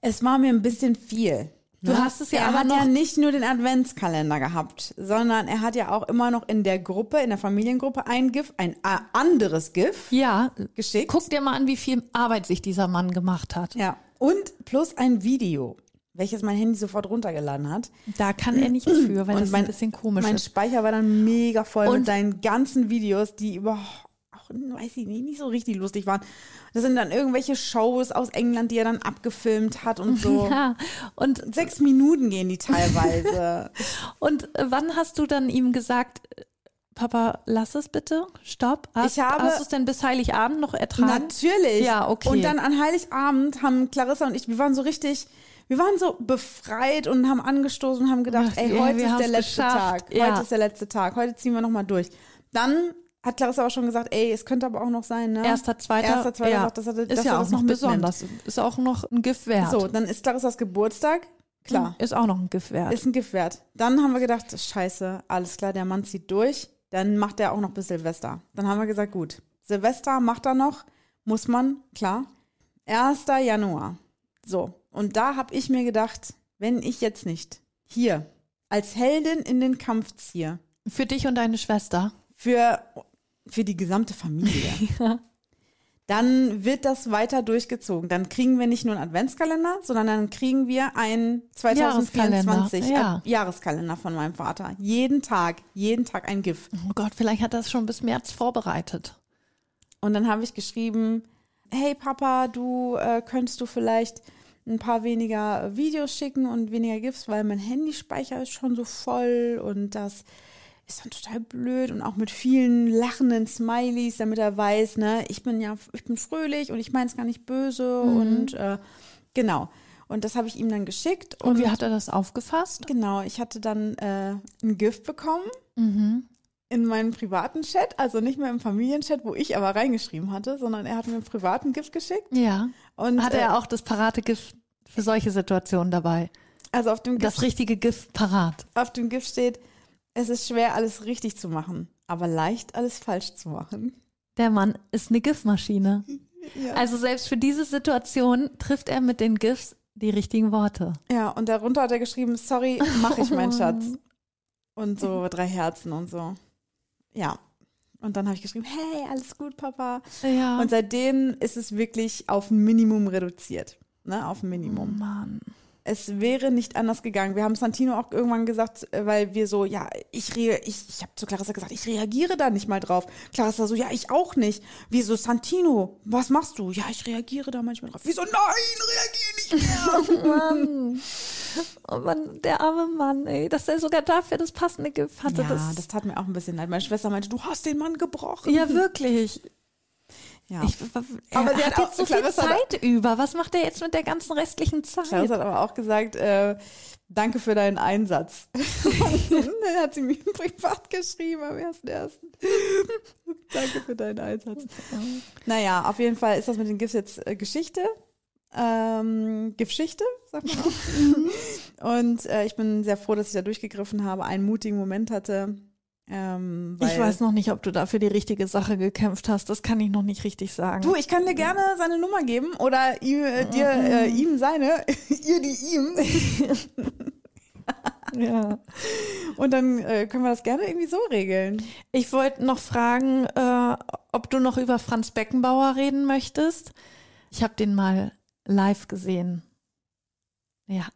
[0.00, 1.50] Es war mir ein bisschen viel.
[1.82, 2.02] Du ne?
[2.04, 5.76] hast es ja er aber hat ja nicht nur den Adventskalender gehabt, sondern er hat
[5.76, 9.72] ja auch immer noch in der Gruppe, in der Familiengruppe ein GIF, ein äh, anderes
[9.72, 11.08] GIF Ja, geschickt.
[11.08, 13.74] guck dir mal an, wie viel Arbeit sich dieser Mann gemacht hat.
[13.74, 15.76] Ja, und plus ein Video,
[16.14, 17.90] welches mein Handy sofort runtergeladen hat.
[18.16, 20.46] Da kann er nichts für, weil Und das mein- ein bisschen komisch Mein ist.
[20.46, 24.05] Speicher war dann mega voll Und- mit seinen ganzen Videos, die überhaupt
[24.50, 26.20] auch, weiß ich nicht, nicht so richtig lustig waren.
[26.74, 30.48] Das sind dann irgendwelche Shows aus England, die er dann abgefilmt hat und so.
[30.50, 30.76] Ja,
[31.14, 33.70] und, Sechs Minuten gehen die teilweise.
[34.18, 36.20] und äh, wann hast du dann ihm gesagt,
[36.94, 38.88] Papa, lass es bitte, stopp?
[38.94, 41.08] Hast, Ich habe- hast du es denn bis Heiligabend noch ertragen?
[41.08, 41.84] Natürlich.
[41.84, 42.30] Ja, okay.
[42.30, 45.26] Und dann an Heiligabend haben Clarissa und ich, wir waren so richtig,
[45.68, 49.18] wir waren so befreit und haben angestoßen und haben gedacht, Ach, ey, ja, heute ist
[49.18, 50.06] der letzte geschafft.
[50.06, 50.14] Tag.
[50.14, 50.30] Ja.
[50.32, 51.16] Heute ist der letzte Tag.
[51.16, 52.08] Heute ziehen wir nochmal durch.
[52.52, 52.94] Dann
[53.26, 55.44] hat Clarissa auch schon gesagt, ey, es könnte aber auch noch sein, ne?
[55.44, 57.58] Erster, zweiter, Erster, zweiter ja, sagt, dass er, dass ist er ja das auch noch
[57.62, 57.68] mitnimmt.
[57.68, 58.24] besonders.
[58.46, 59.70] Ist auch noch ein GIF wert.
[59.70, 61.26] So, dann ist Clarissas Geburtstag.
[61.64, 62.94] Klar, Ist auch noch ein GIF wert.
[62.94, 63.60] ist ein Gift wert.
[63.74, 66.68] Dann haben wir gedacht, scheiße, alles klar, der Mann zieht durch.
[66.90, 68.40] Dann macht er auch noch bis Silvester.
[68.54, 70.84] Dann haben wir gesagt, gut, Silvester macht er noch,
[71.24, 72.24] muss man, klar.
[72.86, 73.24] 1.
[73.44, 73.96] Januar.
[74.46, 78.24] So, und da habe ich mir gedacht, wenn ich jetzt nicht hier
[78.68, 82.12] als Heldin in den Kampf ziehe, Für dich und deine Schwester.
[82.36, 82.78] für,
[83.48, 84.70] für die gesamte Familie,
[86.06, 88.08] dann wird das weiter durchgezogen.
[88.08, 93.22] Dann kriegen wir nicht nur einen Adventskalender, sondern dann kriegen wir einen 2024 Jahreskalender, ja.
[93.24, 94.76] Jahreskalender von meinem Vater.
[94.78, 96.70] Jeden Tag, jeden Tag ein Gift.
[96.88, 99.14] Oh Gott, vielleicht hat er es schon bis März vorbereitet.
[100.00, 101.24] Und dann habe ich geschrieben,
[101.72, 104.22] hey Papa, du äh, könntest du vielleicht
[104.66, 109.60] ein paar weniger Videos schicken und weniger GIFs, weil mein Handyspeicher ist schon so voll
[109.62, 110.24] und das
[110.88, 115.42] ist dann total blöd und auch mit vielen lachenden Smileys, damit er weiß, ne, ich
[115.42, 118.78] bin ja, ich bin fröhlich und ich meine es gar nicht böse und äh,
[119.34, 119.68] Genau.
[120.08, 121.42] Und das habe ich ihm dann geschickt.
[121.42, 122.86] Und wie hat er das aufgefasst?
[122.86, 125.44] Genau, ich hatte dann äh, ein Gift bekommen
[125.74, 126.24] Mhm.
[126.70, 130.86] in meinen privaten Chat, also nicht mehr im Familienchat, wo ich aber reingeschrieben hatte, sondern
[130.86, 132.28] er hat mir einen privaten Gift geschickt.
[132.30, 132.68] Ja.
[132.94, 134.56] Und Hat äh, er auch das parate Gift
[134.88, 136.30] für solche Situationen dabei?
[136.72, 138.66] also auf dem, Gift, Das richtige Gift parat.
[138.74, 139.58] auf dem Gift steht,
[140.16, 143.92] es ist schwer, alles richtig zu machen, aber leicht, alles falsch zu machen.
[144.38, 146.04] Der Mann ist eine Giftmaschine.
[146.54, 146.74] Ja.
[146.74, 150.92] Also selbst für diese Situation trifft er mit den Gifts die richtigen Worte.
[151.10, 153.98] Ja, und darunter hat er geschrieben, sorry, mach ich, mein Schatz.
[154.76, 156.36] Und so drei Herzen und so.
[157.14, 157.40] Ja.
[158.00, 160.02] Und dann habe ich geschrieben, hey, alles gut, Papa.
[160.22, 160.60] Ja.
[160.60, 163.76] Und seitdem ist es wirklich auf ein Minimum reduziert.
[164.04, 164.98] Ne, auf ein Minimum.
[165.00, 165.40] Mann.
[165.86, 167.36] Es wäre nicht anders gegangen.
[167.36, 171.02] Wir haben Santino auch irgendwann gesagt, äh, weil wir so, ja, ich rea ich, ich
[171.02, 173.06] habe zu Clarissa gesagt, ich reagiere da nicht mal drauf.
[173.32, 174.62] Clarissa so, ja, ich auch nicht.
[174.90, 176.72] Wieso, Santino, was machst du?
[176.72, 178.00] Ja, ich reagiere da manchmal drauf.
[178.04, 178.32] Wieso, nein,
[178.92, 180.26] reagiere nicht mehr.
[180.36, 181.00] Mann.
[181.88, 185.42] Oh Mann, der arme Mann, ey, dass er sogar dafür das passende Gift hatte.
[185.42, 186.68] ja, das, das tat mir auch ein bisschen leid.
[186.68, 188.52] Meine Schwester meinte, du hast den Mann gebrochen.
[188.52, 189.40] ja, wirklich.
[190.48, 190.62] Ja.
[190.64, 193.18] Ich, er Aber sie hat hat auch- jetzt so viel Clarissa hat- Zeit über.
[193.18, 195.06] Was macht er jetzt mit der ganzen restlichen Zeit?
[195.08, 196.56] Clarissa hat aber auch gesagt, äh,
[197.08, 198.48] danke für deinen Einsatz.
[199.30, 202.10] dann hat sie mir privat geschrieben am 1.1.
[203.52, 204.64] danke für deinen Einsatz.
[205.46, 207.80] Naja, auf jeden Fall ist das mit den GIFs jetzt äh, Geschichte.
[208.58, 210.58] Ähm, Geschichte, sagt man
[211.84, 211.94] auch.
[212.00, 215.56] Und äh, ich bin sehr froh, dass ich da durchgegriffen habe, einen mutigen Moment hatte.
[216.08, 219.50] Ähm, Ich weiß noch nicht, ob du da für die richtige Sache gekämpft hast.
[219.50, 220.82] Das kann ich noch nicht richtig sagen.
[220.82, 224.84] Du, ich kann dir gerne seine Nummer geben oder ihm, äh, dir äh, ihm seine,
[225.08, 225.96] ihr die ihm.
[228.22, 228.58] ja.
[229.36, 231.60] Und dann äh, können wir das gerne irgendwie so regeln.
[231.92, 233.76] Ich wollte noch fragen, äh,
[234.12, 236.72] ob du noch über Franz Beckenbauer reden möchtest.
[237.32, 238.12] Ich habe den mal
[238.46, 239.42] live gesehen.
[240.68, 240.86] Ja.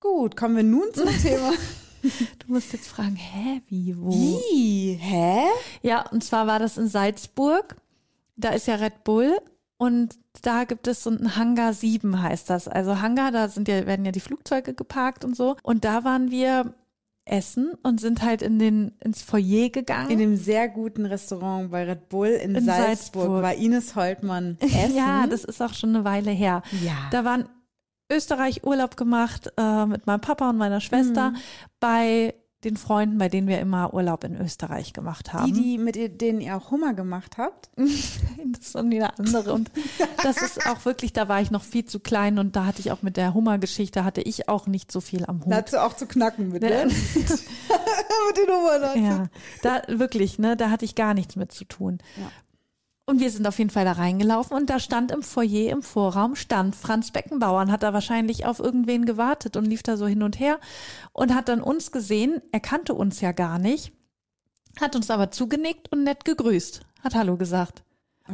[0.00, 1.52] Gut, kommen wir nun zum Thema.
[2.02, 4.10] Du musst jetzt fragen, hä, wie, wo?
[4.10, 4.98] Wie?
[5.00, 5.42] Hä?
[5.82, 7.76] Ja, und zwar war das in Salzburg.
[8.36, 9.38] Da ist ja Red Bull
[9.76, 12.68] und da gibt es so ein Hangar 7 heißt das.
[12.68, 15.56] Also Hangar, da sind ja, werden ja die Flugzeuge geparkt und so.
[15.62, 16.74] Und da waren wir
[17.26, 20.10] essen und sind halt in den, ins Foyer gegangen.
[20.10, 22.86] In dem sehr guten Restaurant bei Red Bull in, In Salzburg,
[23.24, 23.42] Salzburg.
[23.42, 24.96] war Ines Holtmann essen.
[24.96, 26.62] Ja, das ist auch schon eine Weile her.
[26.84, 26.96] ja.
[27.10, 27.46] Da waren
[28.10, 31.36] Österreich Urlaub gemacht äh, mit meinem Papa und meiner Schwester Mhm.
[31.80, 35.46] bei den Freunden, bei denen wir immer Urlaub in Österreich gemacht haben.
[35.46, 37.70] die, die mit denen ihr auch Hummer gemacht habt.
[38.52, 39.52] Das ist dann wieder andere.
[39.54, 39.70] Und
[40.22, 42.90] das ist auch wirklich, da war ich noch viel zu klein und da hatte ich
[42.92, 45.52] auch mit der Hummergeschichte, hatte ich auch nicht so viel am Hut.
[45.52, 46.86] Dazu auch zu knacken mit, ne?
[47.18, 49.04] mit den Hummern.
[49.04, 49.26] Ja,
[49.62, 51.98] da wirklich, ne, da hatte ich gar nichts mit zu tun.
[52.16, 52.30] Ja.
[53.10, 56.36] Und wir sind auf jeden Fall da reingelaufen und da stand im Foyer, im Vorraum,
[56.36, 60.22] stand Franz Beckenbauer und hat da wahrscheinlich auf irgendwen gewartet und lief da so hin
[60.22, 60.60] und her
[61.12, 62.40] und hat dann uns gesehen.
[62.52, 63.92] Er kannte uns ja gar nicht,
[64.80, 67.82] hat uns aber zugenickt und nett gegrüßt, hat Hallo gesagt.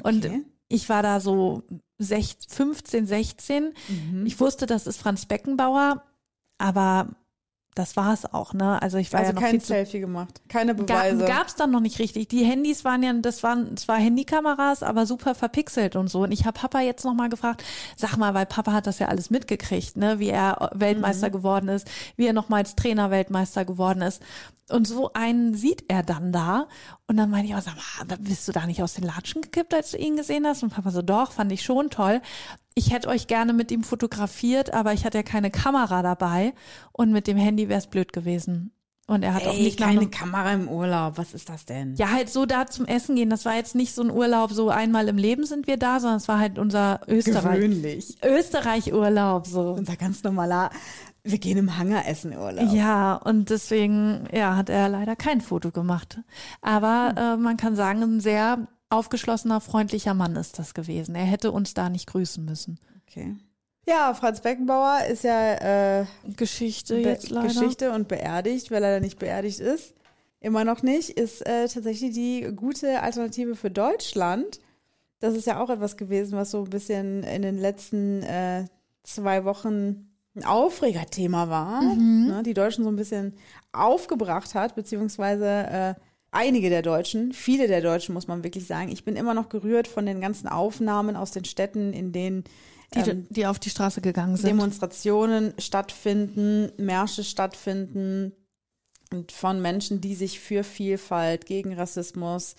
[0.02, 0.44] Und Okay.
[0.68, 1.62] ich war da so
[1.96, 3.72] 16, 15, 16.
[3.88, 4.26] Mhm.
[4.26, 6.02] Ich wusste, das ist Franz Beckenbauer,
[6.58, 7.16] aber
[7.76, 8.80] das war es auch, ne?
[8.80, 10.40] Also ich war also ja noch kein viel zu Selfie gemacht.
[10.48, 11.24] Keine Beweise.
[11.26, 12.26] Gab es dann noch nicht richtig.
[12.28, 16.22] Die Handys waren ja, das waren zwar Handykameras, aber super verpixelt und so.
[16.22, 17.62] Und ich habe Papa jetzt noch mal gefragt,
[17.96, 20.80] sag mal, weil Papa hat das ja alles mitgekriegt, ne, wie er Mhm.
[20.80, 21.86] Weltmeister geworden ist,
[22.16, 24.22] wie er noch mal als Trainer Weltmeister geworden ist.
[24.70, 26.66] Und so einen sieht er dann da.
[27.06, 29.74] Und dann meine ich auch, sag mal, bist du da nicht aus den Latschen gekippt,
[29.74, 30.62] als du ihn gesehen hast?
[30.62, 32.20] Und Papa so, doch, fand ich schon toll.
[32.78, 36.52] Ich hätte euch gerne mit ihm fotografiert, aber ich hatte ja keine Kamera dabei.
[36.92, 38.70] Und mit dem Handy wäre es blöd gewesen.
[39.06, 41.16] Und er hat auch Ey, nicht nach keine einem- Kamera im Urlaub.
[41.16, 41.94] Was ist das denn?
[41.94, 43.30] ja, halt so da zum Essen gehen.
[43.30, 46.18] Das war jetzt nicht so ein Urlaub, so einmal im Leben sind wir da, sondern
[46.18, 47.54] es war halt unser Österreich.
[47.54, 48.18] Gewöhnlich.
[48.22, 49.70] Österreich-Urlaub, so.
[49.70, 50.68] Unser ganz normaler,
[51.22, 52.70] wir gehen im Hangar essen Urlaub.
[52.74, 56.18] Ja, und deswegen, ja, hat er leider kein Foto gemacht.
[56.60, 61.14] Aber äh, man kann sagen, ein sehr aufgeschlossener, freundlicher Mann ist das gewesen.
[61.14, 62.78] Er hätte uns da nicht grüßen müssen.
[63.08, 63.36] Okay.
[63.88, 67.48] Ja, Franz Beckenbauer ist ja äh, Geschichte jetzt leider.
[67.48, 69.94] Geschichte und beerdigt, weil er leider nicht beerdigt ist.
[70.40, 74.60] Immer noch nicht, ist äh, tatsächlich die gute Alternative für Deutschland.
[75.20, 78.64] Das ist ja auch etwas gewesen, was so ein bisschen in den letzten äh,
[79.02, 82.26] zwei Wochen ein Aufregerthema war, Mhm.
[82.26, 83.34] ne, die Deutschen so ein bisschen
[83.72, 85.94] aufgebracht hat, beziehungsweise äh,
[86.36, 88.90] einige der Deutschen, viele der Deutschen muss man wirklich sagen.
[88.90, 92.44] Ich bin immer noch gerührt von den ganzen Aufnahmen aus den Städten, in denen
[92.94, 94.46] Die, ähm, die auf die Straße gegangen sind.
[94.46, 98.32] Demonstrationen stattfinden, Märsche stattfinden
[99.12, 102.54] und von Menschen, die sich für Vielfalt, gegen Rassismus,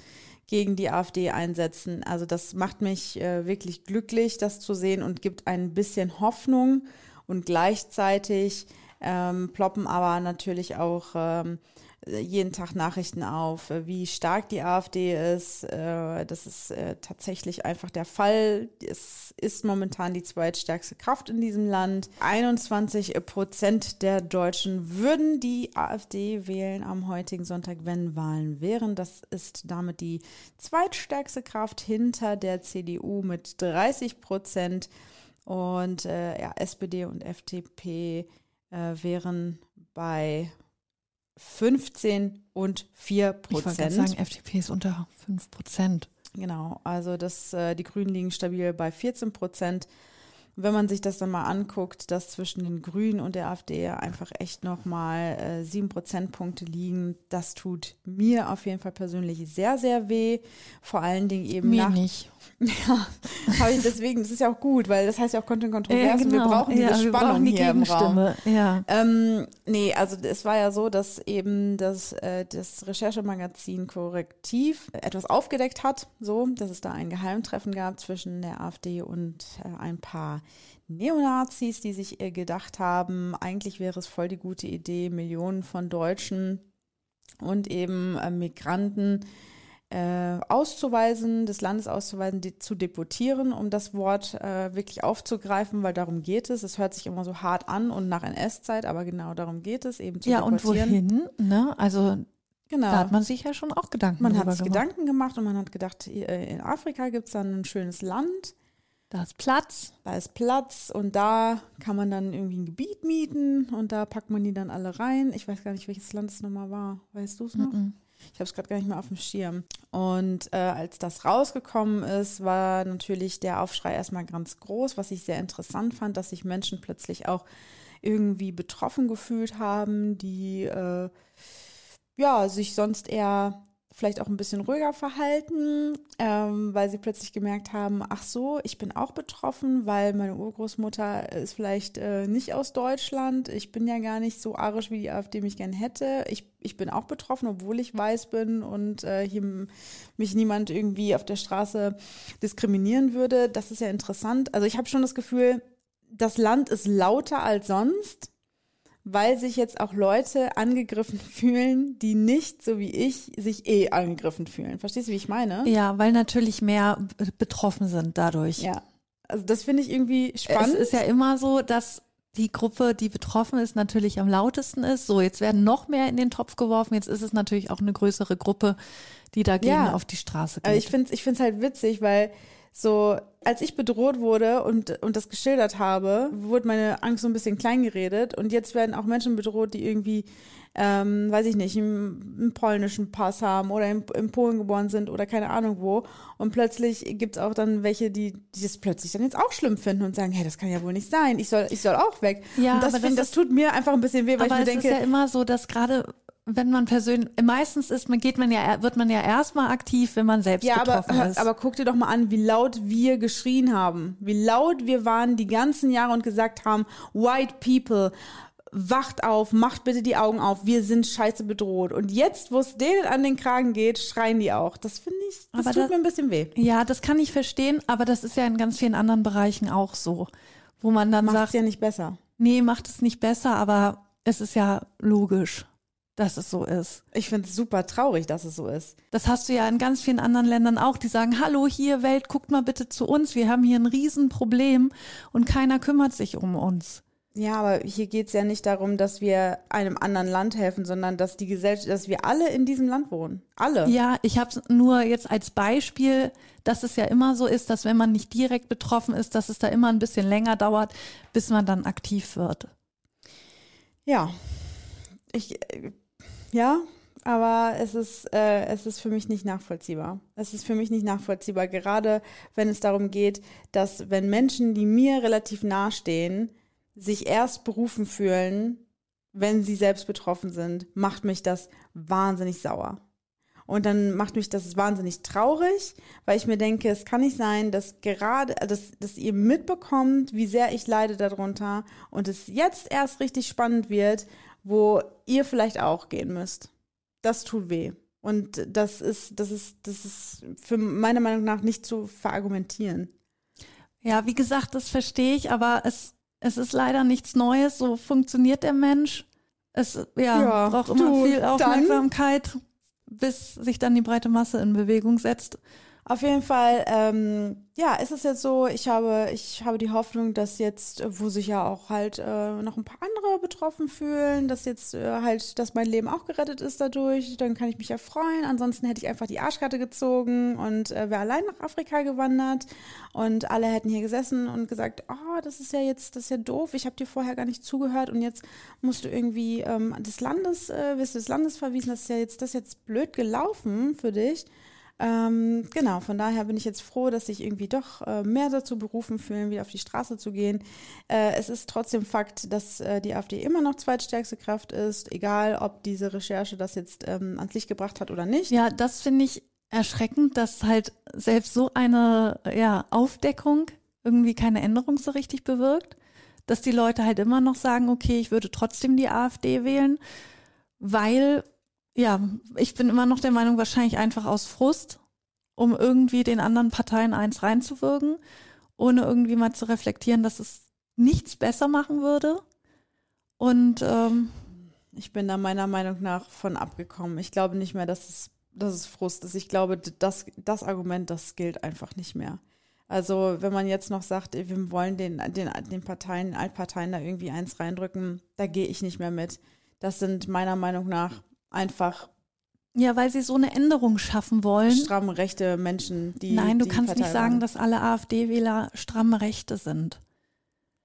[0.48, 2.04] gegen die AfD einsetzen.
[2.04, 6.84] Also das macht mich äh, wirklich glücklich, das zu sehen und gibt ein bisschen Hoffnung
[7.28, 8.68] und gleichzeitig
[9.02, 11.60] ähm, ploppen aber natürlich auch ähm,
[12.08, 15.64] jeden Tag Nachrichten auf, äh, wie stark die AfD ist.
[15.64, 18.70] Äh, das ist äh, tatsächlich einfach der Fall.
[18.82, 22.10] Es ist momentan die zweitstärkste Kraft in diesem Land.
[22.20, 28.96] 21 Prozent der Deutschen würden die AfD wählen am heutigen Sonntag, wenn Wahlen wären.
[28.96, 30.22] Das ist damit die
[30.58, 34.90] zweitstärkste Kraft hinter der CDU mit 30 Prozent.
[35.46, 38.28] Und äh, ja, SPD und FDP
[38.70, 39.60] äh, wären
[39.94, 40.52] bei
[41.38, 43.78] 15 und 4 Prozent.
[43.78, 46.10] Ich wollte sagen, FDP ist unter 5 Prozent.
[46.34, 49.88] Genau, also das, äh, die Grünen liegen stabil bei 14 Prozent
[50.60, 54.32] wenn man sich das dann mal anguckt, dass zwischen den Grünen und der AfD einfach
[54.40, 60.10] echt nochmal äh, sieben Prozentpunkte liegen, das tut mir auf jeden Fall persönlich sehr, sehr
[60.10, 60.40] weh.
[60.82, 61.94] Vor allen Dingen eben mir nach.
[61.94, 62.32] nicht.
[62.60, 63.06] Ja,
[63.60, 66.04] habe ich deswegen, das ist ja auch gut, weil das heißt ja auch Content Kontrovers
[66.04, 66.48] Ja, und wir genau.
[66.50, 68.34] brauchen diese Ja, wir Spannung brauchen die hier im Raum.
[68.46, 68.84] Ja.
[68.88, 75.26] Ähm, nee, also es war ja so, dass eben das, äh, das Recherchemagazin Korrektiv etwas
[75.26, 80.00] aufgedeckt hat, so, dass es da ein Geheimtreffen gab zwischen der AfD und äh, ein
[80.00, 80.42] paar
[80.88, 86.60] Neonazis, die sich gedacht haben, eigentlich wäre es voll die gute Idee, Millionen von Deutschen
[87.42, 89.26] und eben äh, Migranten
[89.90, 95.94] äh, auszuweisen, des Landes auszuweisen, die, zu deportieren, um das Wort äh, wirklich aufzugreifen, weil
[95.94, 96.64] darum geht es.
[96.64, 100.00] Es hört sich immer so hart an und nach NS-Zeit, aber genau darum geht es,
[100.00, 100.90] eben zu Ja, und deportieren.
[100.90, 101.30] wohin?
[101.38, 101.74] Ne?
[101.78, 102.18] Also
[102.70, 102.92] Genau.
[102.92, 104.74] da hat man sich ja schon auch Gedanken man hat sich gemacht.
[104.74, 108.56] Gedanken gemacht und man hat gedacht, äh, in Afrika gibt es dann ein schönes Land,
[109.10, 109.94] Da ist Platz.
[110.04, 114.30] da ist Platz und da kann man dann irgendwie ein Gebiet mieten und da packt
[114.30, 115.32] man die dann alle rein.
[115.34, 117.00] Ich weiß gar nicht, welches Land es nochmal war.
[117.14, 117.72] Weißt du es noch?
[117.72, 117.94] Mhm.
[118.34, 119.64] Ich habe es gerade gar nicht mehr auf dem Schirm.
[119.92, 125.24] Und äh, als das rausgekommen ist, war natürlich der Aufschrei erstmal ganz groß, was ich
[125.24, 127.46] sehr interessant fand, dass sich Menschen plötzlich auch
[128.02, 131.10] irgendwie betroffen gefühlt haben, die äh,
[132.18, 133.67] ja sich sonst eher
[133.98, 138.78] vielleicht auch ein bisschen ruhiger verhalten, ähm, weil sie plötzlich gemerkt haben, ach so, ich
[138.78, 143.50] bin auch betroffen, weil meine Urgroßmutter ist vielleicht äh, nicht aus Deutschland.
[143.50, 146.26] Ich bin ja gar nicht so arisch, wie die AfD mich gern hätte.
[146.30, 149.66] Ich, ich bin auch betroffen, obwohl ich weiß bin und äh, hier
[150.16, 151.98] mich niemand irgendwie auf der Straße
[152.44, 153.50] diskriminieren würde.
[153.50, 154.54] Das ist ja interessant.
[154.54, 155.64] Also ich habe schon das Gefühl,
[156.12, 158.30] das Land ist lauter als sonst
[159.14, 164.48] weil sich jetzt auch Leute angegriffen fühlen, die nicht, so wie ich, sich eh angegriffen
[164.48, 164.80] fühlen.
[164.80, 165.68] Verstehst du, wie ich meine?
[165.68, 166.98] Ja, weil natürlich mehr
[167.38, 168.60] betroffen sind dadurch.
[168.60, 168.82] Ja.
[169.28, 170.76] Also das finde ich irgendwie spannend.
[170.76, 172.02] Es ist ja immer so, dass
[172.38, 175.08] die Gruppe, die betroffen ist, natürlich am lautesten ist.
[175.08, 176.94] So, jetzt werden noch mehr in den Topf geworfen.
[176.94, 178.78] Jetzt ist es natürlich auch eine größere Gruppe,
[179.36, 179.94] die dagegen Ja.
[179.94, 180.68] auf die Straße geht.
[180.68, 182.32] Aber ich finde es ich find's halt witzig, weil
[182.80, 187.34] so, als ich bedroht wurde und, und das geschildert habe, wurde meine Angst so ein
[187.34, 188.38] bisschen klein geredet.
[188.38, 190.26] Und jetzt werden auch Menschen bedroht, die irgendwie,
[190.76, 195.10] ähm, weiß ich nicht, einen, einen polnischen Pass haben oder in, in Polen geboren sind
[195.10, 196.04] oder keine Ahnung wo.
[196.38, 199.78] Und plötzlich gibt es auch dann welche, die, die das plötzlich dann jetzt auch schlimm
[199.78, 201.40] finden und sagen, hey, das kann ja wohl nicht sein.
[201.40, 202.44] Ich soll, ich soll auch weg.
[202.58, 204.52] Ja, und das, aber das find, das ist- tut mir einfach ein bisschen weh, weil
[204.52, 206.14] Aber ich mir es denke, ist ja immer so, dass gerade
[206.50, 210.26] wenn man persönlich, meistens ist man, geht man ja, wird man ja erstmal aktiv, wenn
[210.26, 211.38] man selbst Ja, aber, betroffen ist.
[211.38, 214.16] aber guck dir doch mal an, wie laut wir geschrien haben.
[214.22, 218.14] Wie laut wir waren die ganzen Jahre und gesagt haben, White People,
[218.72, 221.92] wacht auf, macht bitte die Augen auf, wir sind scheiße bedroht.
[221.92, 224.78] Und jetzt, wo es denen an den Kragen geht, schreien die auch.
[224.78, 226.48] Das finde ich, das Aber tut da- mir ein bisschen weh.
[226.56, 229.96] ja, das kann ich verstehen, aber das ist ja in ganz vielen anderen Bereichen auch
[229.96, 230.28] so,
[230.82, 232.18] wo man dann Macht es sagt, ja nicht besser.
[232.38, 235.66] nee, macht es nicht besser, aber es ist ja logisch,
[236.18, 237.04] dass es so ist.
[237.14, 238.98] Ich finde es super traurig, dass es so ist.
[239.12, 242.28] Das hast du ja in ganz vielen anderen Ländern auch, die sagen, hallo hier Welt,
[242.28, 244.92] guckt mal bitte zu uns, wir haben hier ein Riesenproblem
[245.32, 247.04] und keiner kümmert sich um uns.
[247.36, 251.18] Ja, aber hier geht es ja nicht darum, dass wir einem anderen Land helfen, sondern
[251.18, 253.44] dass die Gesellschaft, dass wir alle in diesem Land wohnen.
[253.56, 253.88] Alle.
[253.88, 256.32] Ja, ich habe es nur jetzt als Beispiel,
[256.64, 259.60] dass es ja immer so ist, dass wenn man nicht direkt betroffen ist, dass es
[259.60, 260.92] da immer ein bisschen länger dauert,
[261.32, 262.70] bis man dann aktiv wird.
[264.04, 264.32] Ja.
[265.32, 265.92] Ich, äh,
[266.52, 266.80] ja,
[267.24, 270.20] aber es ist, äh, es ist für mich nicht nachvollziehbar.
[270.36, 272.22] Es ist für mich nicht nachvollziehbar, gerade
[272.56, 273.42] wenn es darum geht,
[273.72, 276.52] dass wenn Menschen, die mir relativ nahestehen,
[276.96, 278.78] sich erst berufen fühlen,
[279.34, 283.02] wenn sie selbst betroffen sind, macht mich das wahnsinnig sauer.
[283.66, 287.70] Und dann macht mich das wahnsinnig traurig, weil ich mir denke, es kann nicht sein,
[287.70, 293.20] dass gerade, dass, dass ihr mitbekommt, wie sehr ich leide darunter und es jetzt erst
[293.20, 294.26] richtig spannend wird,
[294.68, 296.70] wo ihr vielleicht auch gehen müsst.
[297.22, 297.94] Das tut weh.
[298.22, 303.10] Und das ist, das ist, das ist für meiner Meinung nach nicht zu verargumentieren.
[304.02, 307.78] Ja, wie gesagt, das verstehe ich, aber es, es ist leider nichts Neues.
[307.78, 309.26] So funktioniert der Mensch.
[309.74, 312.58] Es ja, Ja, braucht immer du, viel Aufmerksamkeit,
[313.10, 315.60] bis sich dann die breite Masse in Bewegung setzt.
[316.10, 320.34] Auf jeden Fall, ähm, ja, ist es jetzt so, ich habe, ich habe die Hoffnung,
[320.34, 324.48] dass jetzt, äh, wo sich ja auch halt äh, noch ein paar andere betroffen fühlen,
[324.48, 327.90] dass jetzt äh, halt, dass mein Leben auch gerettet ist dadurch, dann kann ich mich
[327.90, 328.46] ja freuen.
[328.46, 332.68] Ansonsten hätte ich einfach die Arschkarte gezogen und äh, wäre allein nach Afrika gewandert
[333.12, 336.38] und alle hätten hier gesessen und gesagt, oh, das ist ja jetzt, das ist ja
[336.38, 338.44] doof, ich habe dir vorher gar nicht zugehört und jetzt
[338.80, 342.16] musst du irgendwie ähm, des Landes, äh, wirst du des Landes verwiesen, das ist ja
[342.16, 344.46] jetzt, das ist jetzt blöd gelaufen für dich.
[345.00, 348.80] Ähm, genau, von daher bin ich jetzt froh, dass sich irgendwie doch äh, mehr dazu
[348.80, 350.64] berufen fühlen, wieder auf die Straße zu gehen.
[351.08, 355.58] Äh, es ist trotzdem Fakt, dass äh, die AfD immer noch zweitstärkste Kraft ist, egal
[355.58, 358.50] ob diese Recherche das jetzt ähm, ans Licht gebracht hat oder nicht.
[358.50, 363.68] Ja, das finde ich erschreckend, dass halt selbst so eine ja, Aufdeckung
[364.04, 365.98] irgendwie keine Änderung so richtig bewirkt.
[366.46, 370.00] Dass die Leute halt immer noch sagen, okay, ich würde trotzdem die AfD wählen,
[370.80, 371.44] weil,
[371.98, 372.20] ja,
[372.56, 375.00] ich bin immer noch der Meinung, wahrscheinlich einfach aus Frust,
[375.56, 378.18] um irgendwie den anderen Parteien eins reinzuwirken,
[378.78, 380.62] ohne irgendwie mal zu reflektieren, dass es
[380.96, 382.40] nichts besser machen würde.
[383.38, 384.30] Und ähm,
[384.98, 387.18] Ich bin da meiner Meinung nach von abgekommen.
[387.20, 389.36] Ich glaube nicht mehr, dass es, dass es Frust ist.
[389.36, 392.40] Ich glaube, das, das Argument, das gilt einfach nicht mehr.
[392.88, 397.32] Also wenn man jetzt noch sagt, wir wollen den, den, den Parteien, Altparteien da irgendwie
[397.32, 399.40] eins reindrücken, da gehe ich nicht mehr mit.
[399.80, 402.10] Das sind meiner Meinung nach einfach
[402.80, 404.72] ja, weil sie so eine Änderung schaffen wollen.
[404.72, 406.34] stramm rechte Menschen, die.
[406.34, 407.40] Nein, du die kannst nicht sagen, waren.
[407.40, 410.00] dass alle AfD-Wähler stramme Rechte sind.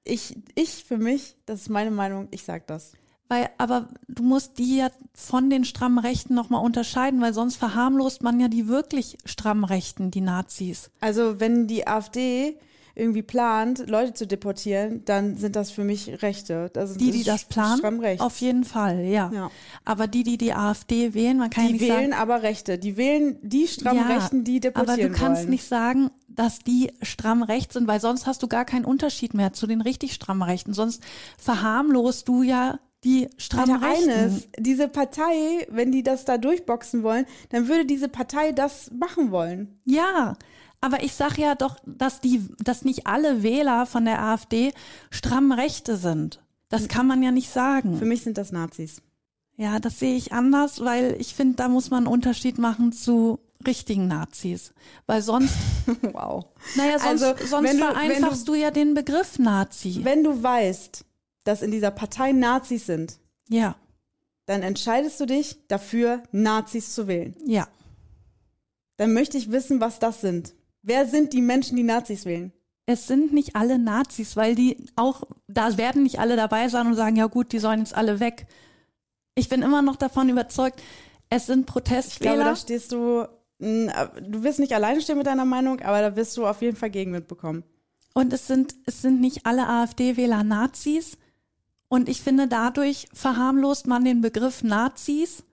[0.05, 2.95] Ich, ich für mich, das ist meine Meinung, ich sag das.
[3.29, 8.23] Weil, aber du musst die ja von den strammen Rechten nochmal unterscheiden, weil sonst verharmlost
[8.23, 10.91] man ja die wirklich strammen Rechten, die Nazis.
[11.01, 12.59] Also wenn die AfD
[12.95, 16.71] irgendwie plant, Leute zu deportieren, dann sind das für mich Rechte.
[16.73, 19.31] Das Die, die das planen, stramm auf jeden Fall, ja.
[19.33, 19.51] Ja.
[19.85, 22.79] Aber die, die die AfD wählen, man kann ja Die nicht wählen sagen, aber Rechte.
[22.79, 25.51] Die wählen die strammen Ja, Rechten, die aber deportieren du kannst wollen.
[25.51, 29.53] nicht sagen, dass die stramm rechts sind, weil sonst hast du gar keinen Unterschied mehr
[29.53, 30.73] zu den richtig strammen Rechten.
[30.75, 31.03] Sonst
[31.39, 34.11] verharmlost du ja die strammen Alter, Rechten.
[34.11, 39.31] eines, diese Partei, wenn die das da durchboxen wollen, dann würde diese Partei das machen
[39.33, 39.81] wollen.
[39.85, 40.37] Ja,
[40.83, 44.73] aber ich sag ja doch, dass die, dass nicht alle Wähler von der AfD
[45.11, 46.41] stramm Rechte sind.
[46.69, 47.99] Das kann man ja nicht Für sagen.
[48.09, 49.01] mich sind das Nazis.
[49.57, 53.39] Ja, das sehe ich anders, weil ich finde, da muss man einen Unterschied machen zu
[53.67, 54.73] richtigen Nazis.
[55.07, 55.55] Weil sonst,
[56.13, 56.47] wow.
[56.77, 60.01] naja, sonst, Also, sonst du- vereinfachst du, ja den Begriff Nazi.
[60.03, 61.05] Wenn du weißt,
[61.45, 63.19] dass in dieser Partei Nazis sind,
[63.49, 63.77] Ja,
[64.47, 67.37] dann entscheidest du dich dafür, Nazis zu wählen.
[67.47, 67.69] ja.
[68.97, 70.55] Dann möchte ich wissen, was das sind.
[70.83, 72.53] Wer sind die Menschen, die Nazis wählen?
[72.87, 76.95] Es sind nicht alle Nazis, weil die auch, da werden nicht alle dabei sein und
[76.95, 78.47] sagen, ja gut, die sollen jetzt alle weg.
[79.35, 80.83] Ich bin immer noch davon überzeugt,
[81.31, 82.45] es sind Ich glaube, Protestwähler.
[82.45, 83.27] da stehst du,
[83.59, 83.93] mh,
[84.29, 86.91] du wirst nicht alleine stehen mit deiner Meinung, aber da wirst du auf jeden Fall
[86.91, 87.63] Gegenwind bekommen.
[88.15, 91.17] Und es sind, es sind nicht alle AfD-Wähler Nazis.
[91.89, 95.45] Und ich finde, dadurch verharmlost man den Begriff Nazis.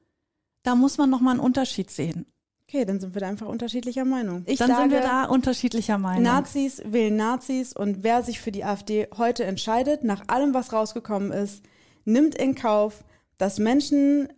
[0.63, 2.25] Da muss man nochmal einen Unterschied sehen.
[2.70, 4.43] Okay, dann sind wir da einfach unterschiedlicher Meinung.
[4.45, 6.22] Ich Dann sage, sind wir da unterschiedlicher Meinung.
[6.22, 11.32] Nazis wählen Nazis und wer sich für die AfD heute entscheidet, nach allem, was rausgekommen
[11.32, 11.63] ist,
[12.05, 13.03] nimmt in Kauf,
[13.39, 14.30] dass Menschen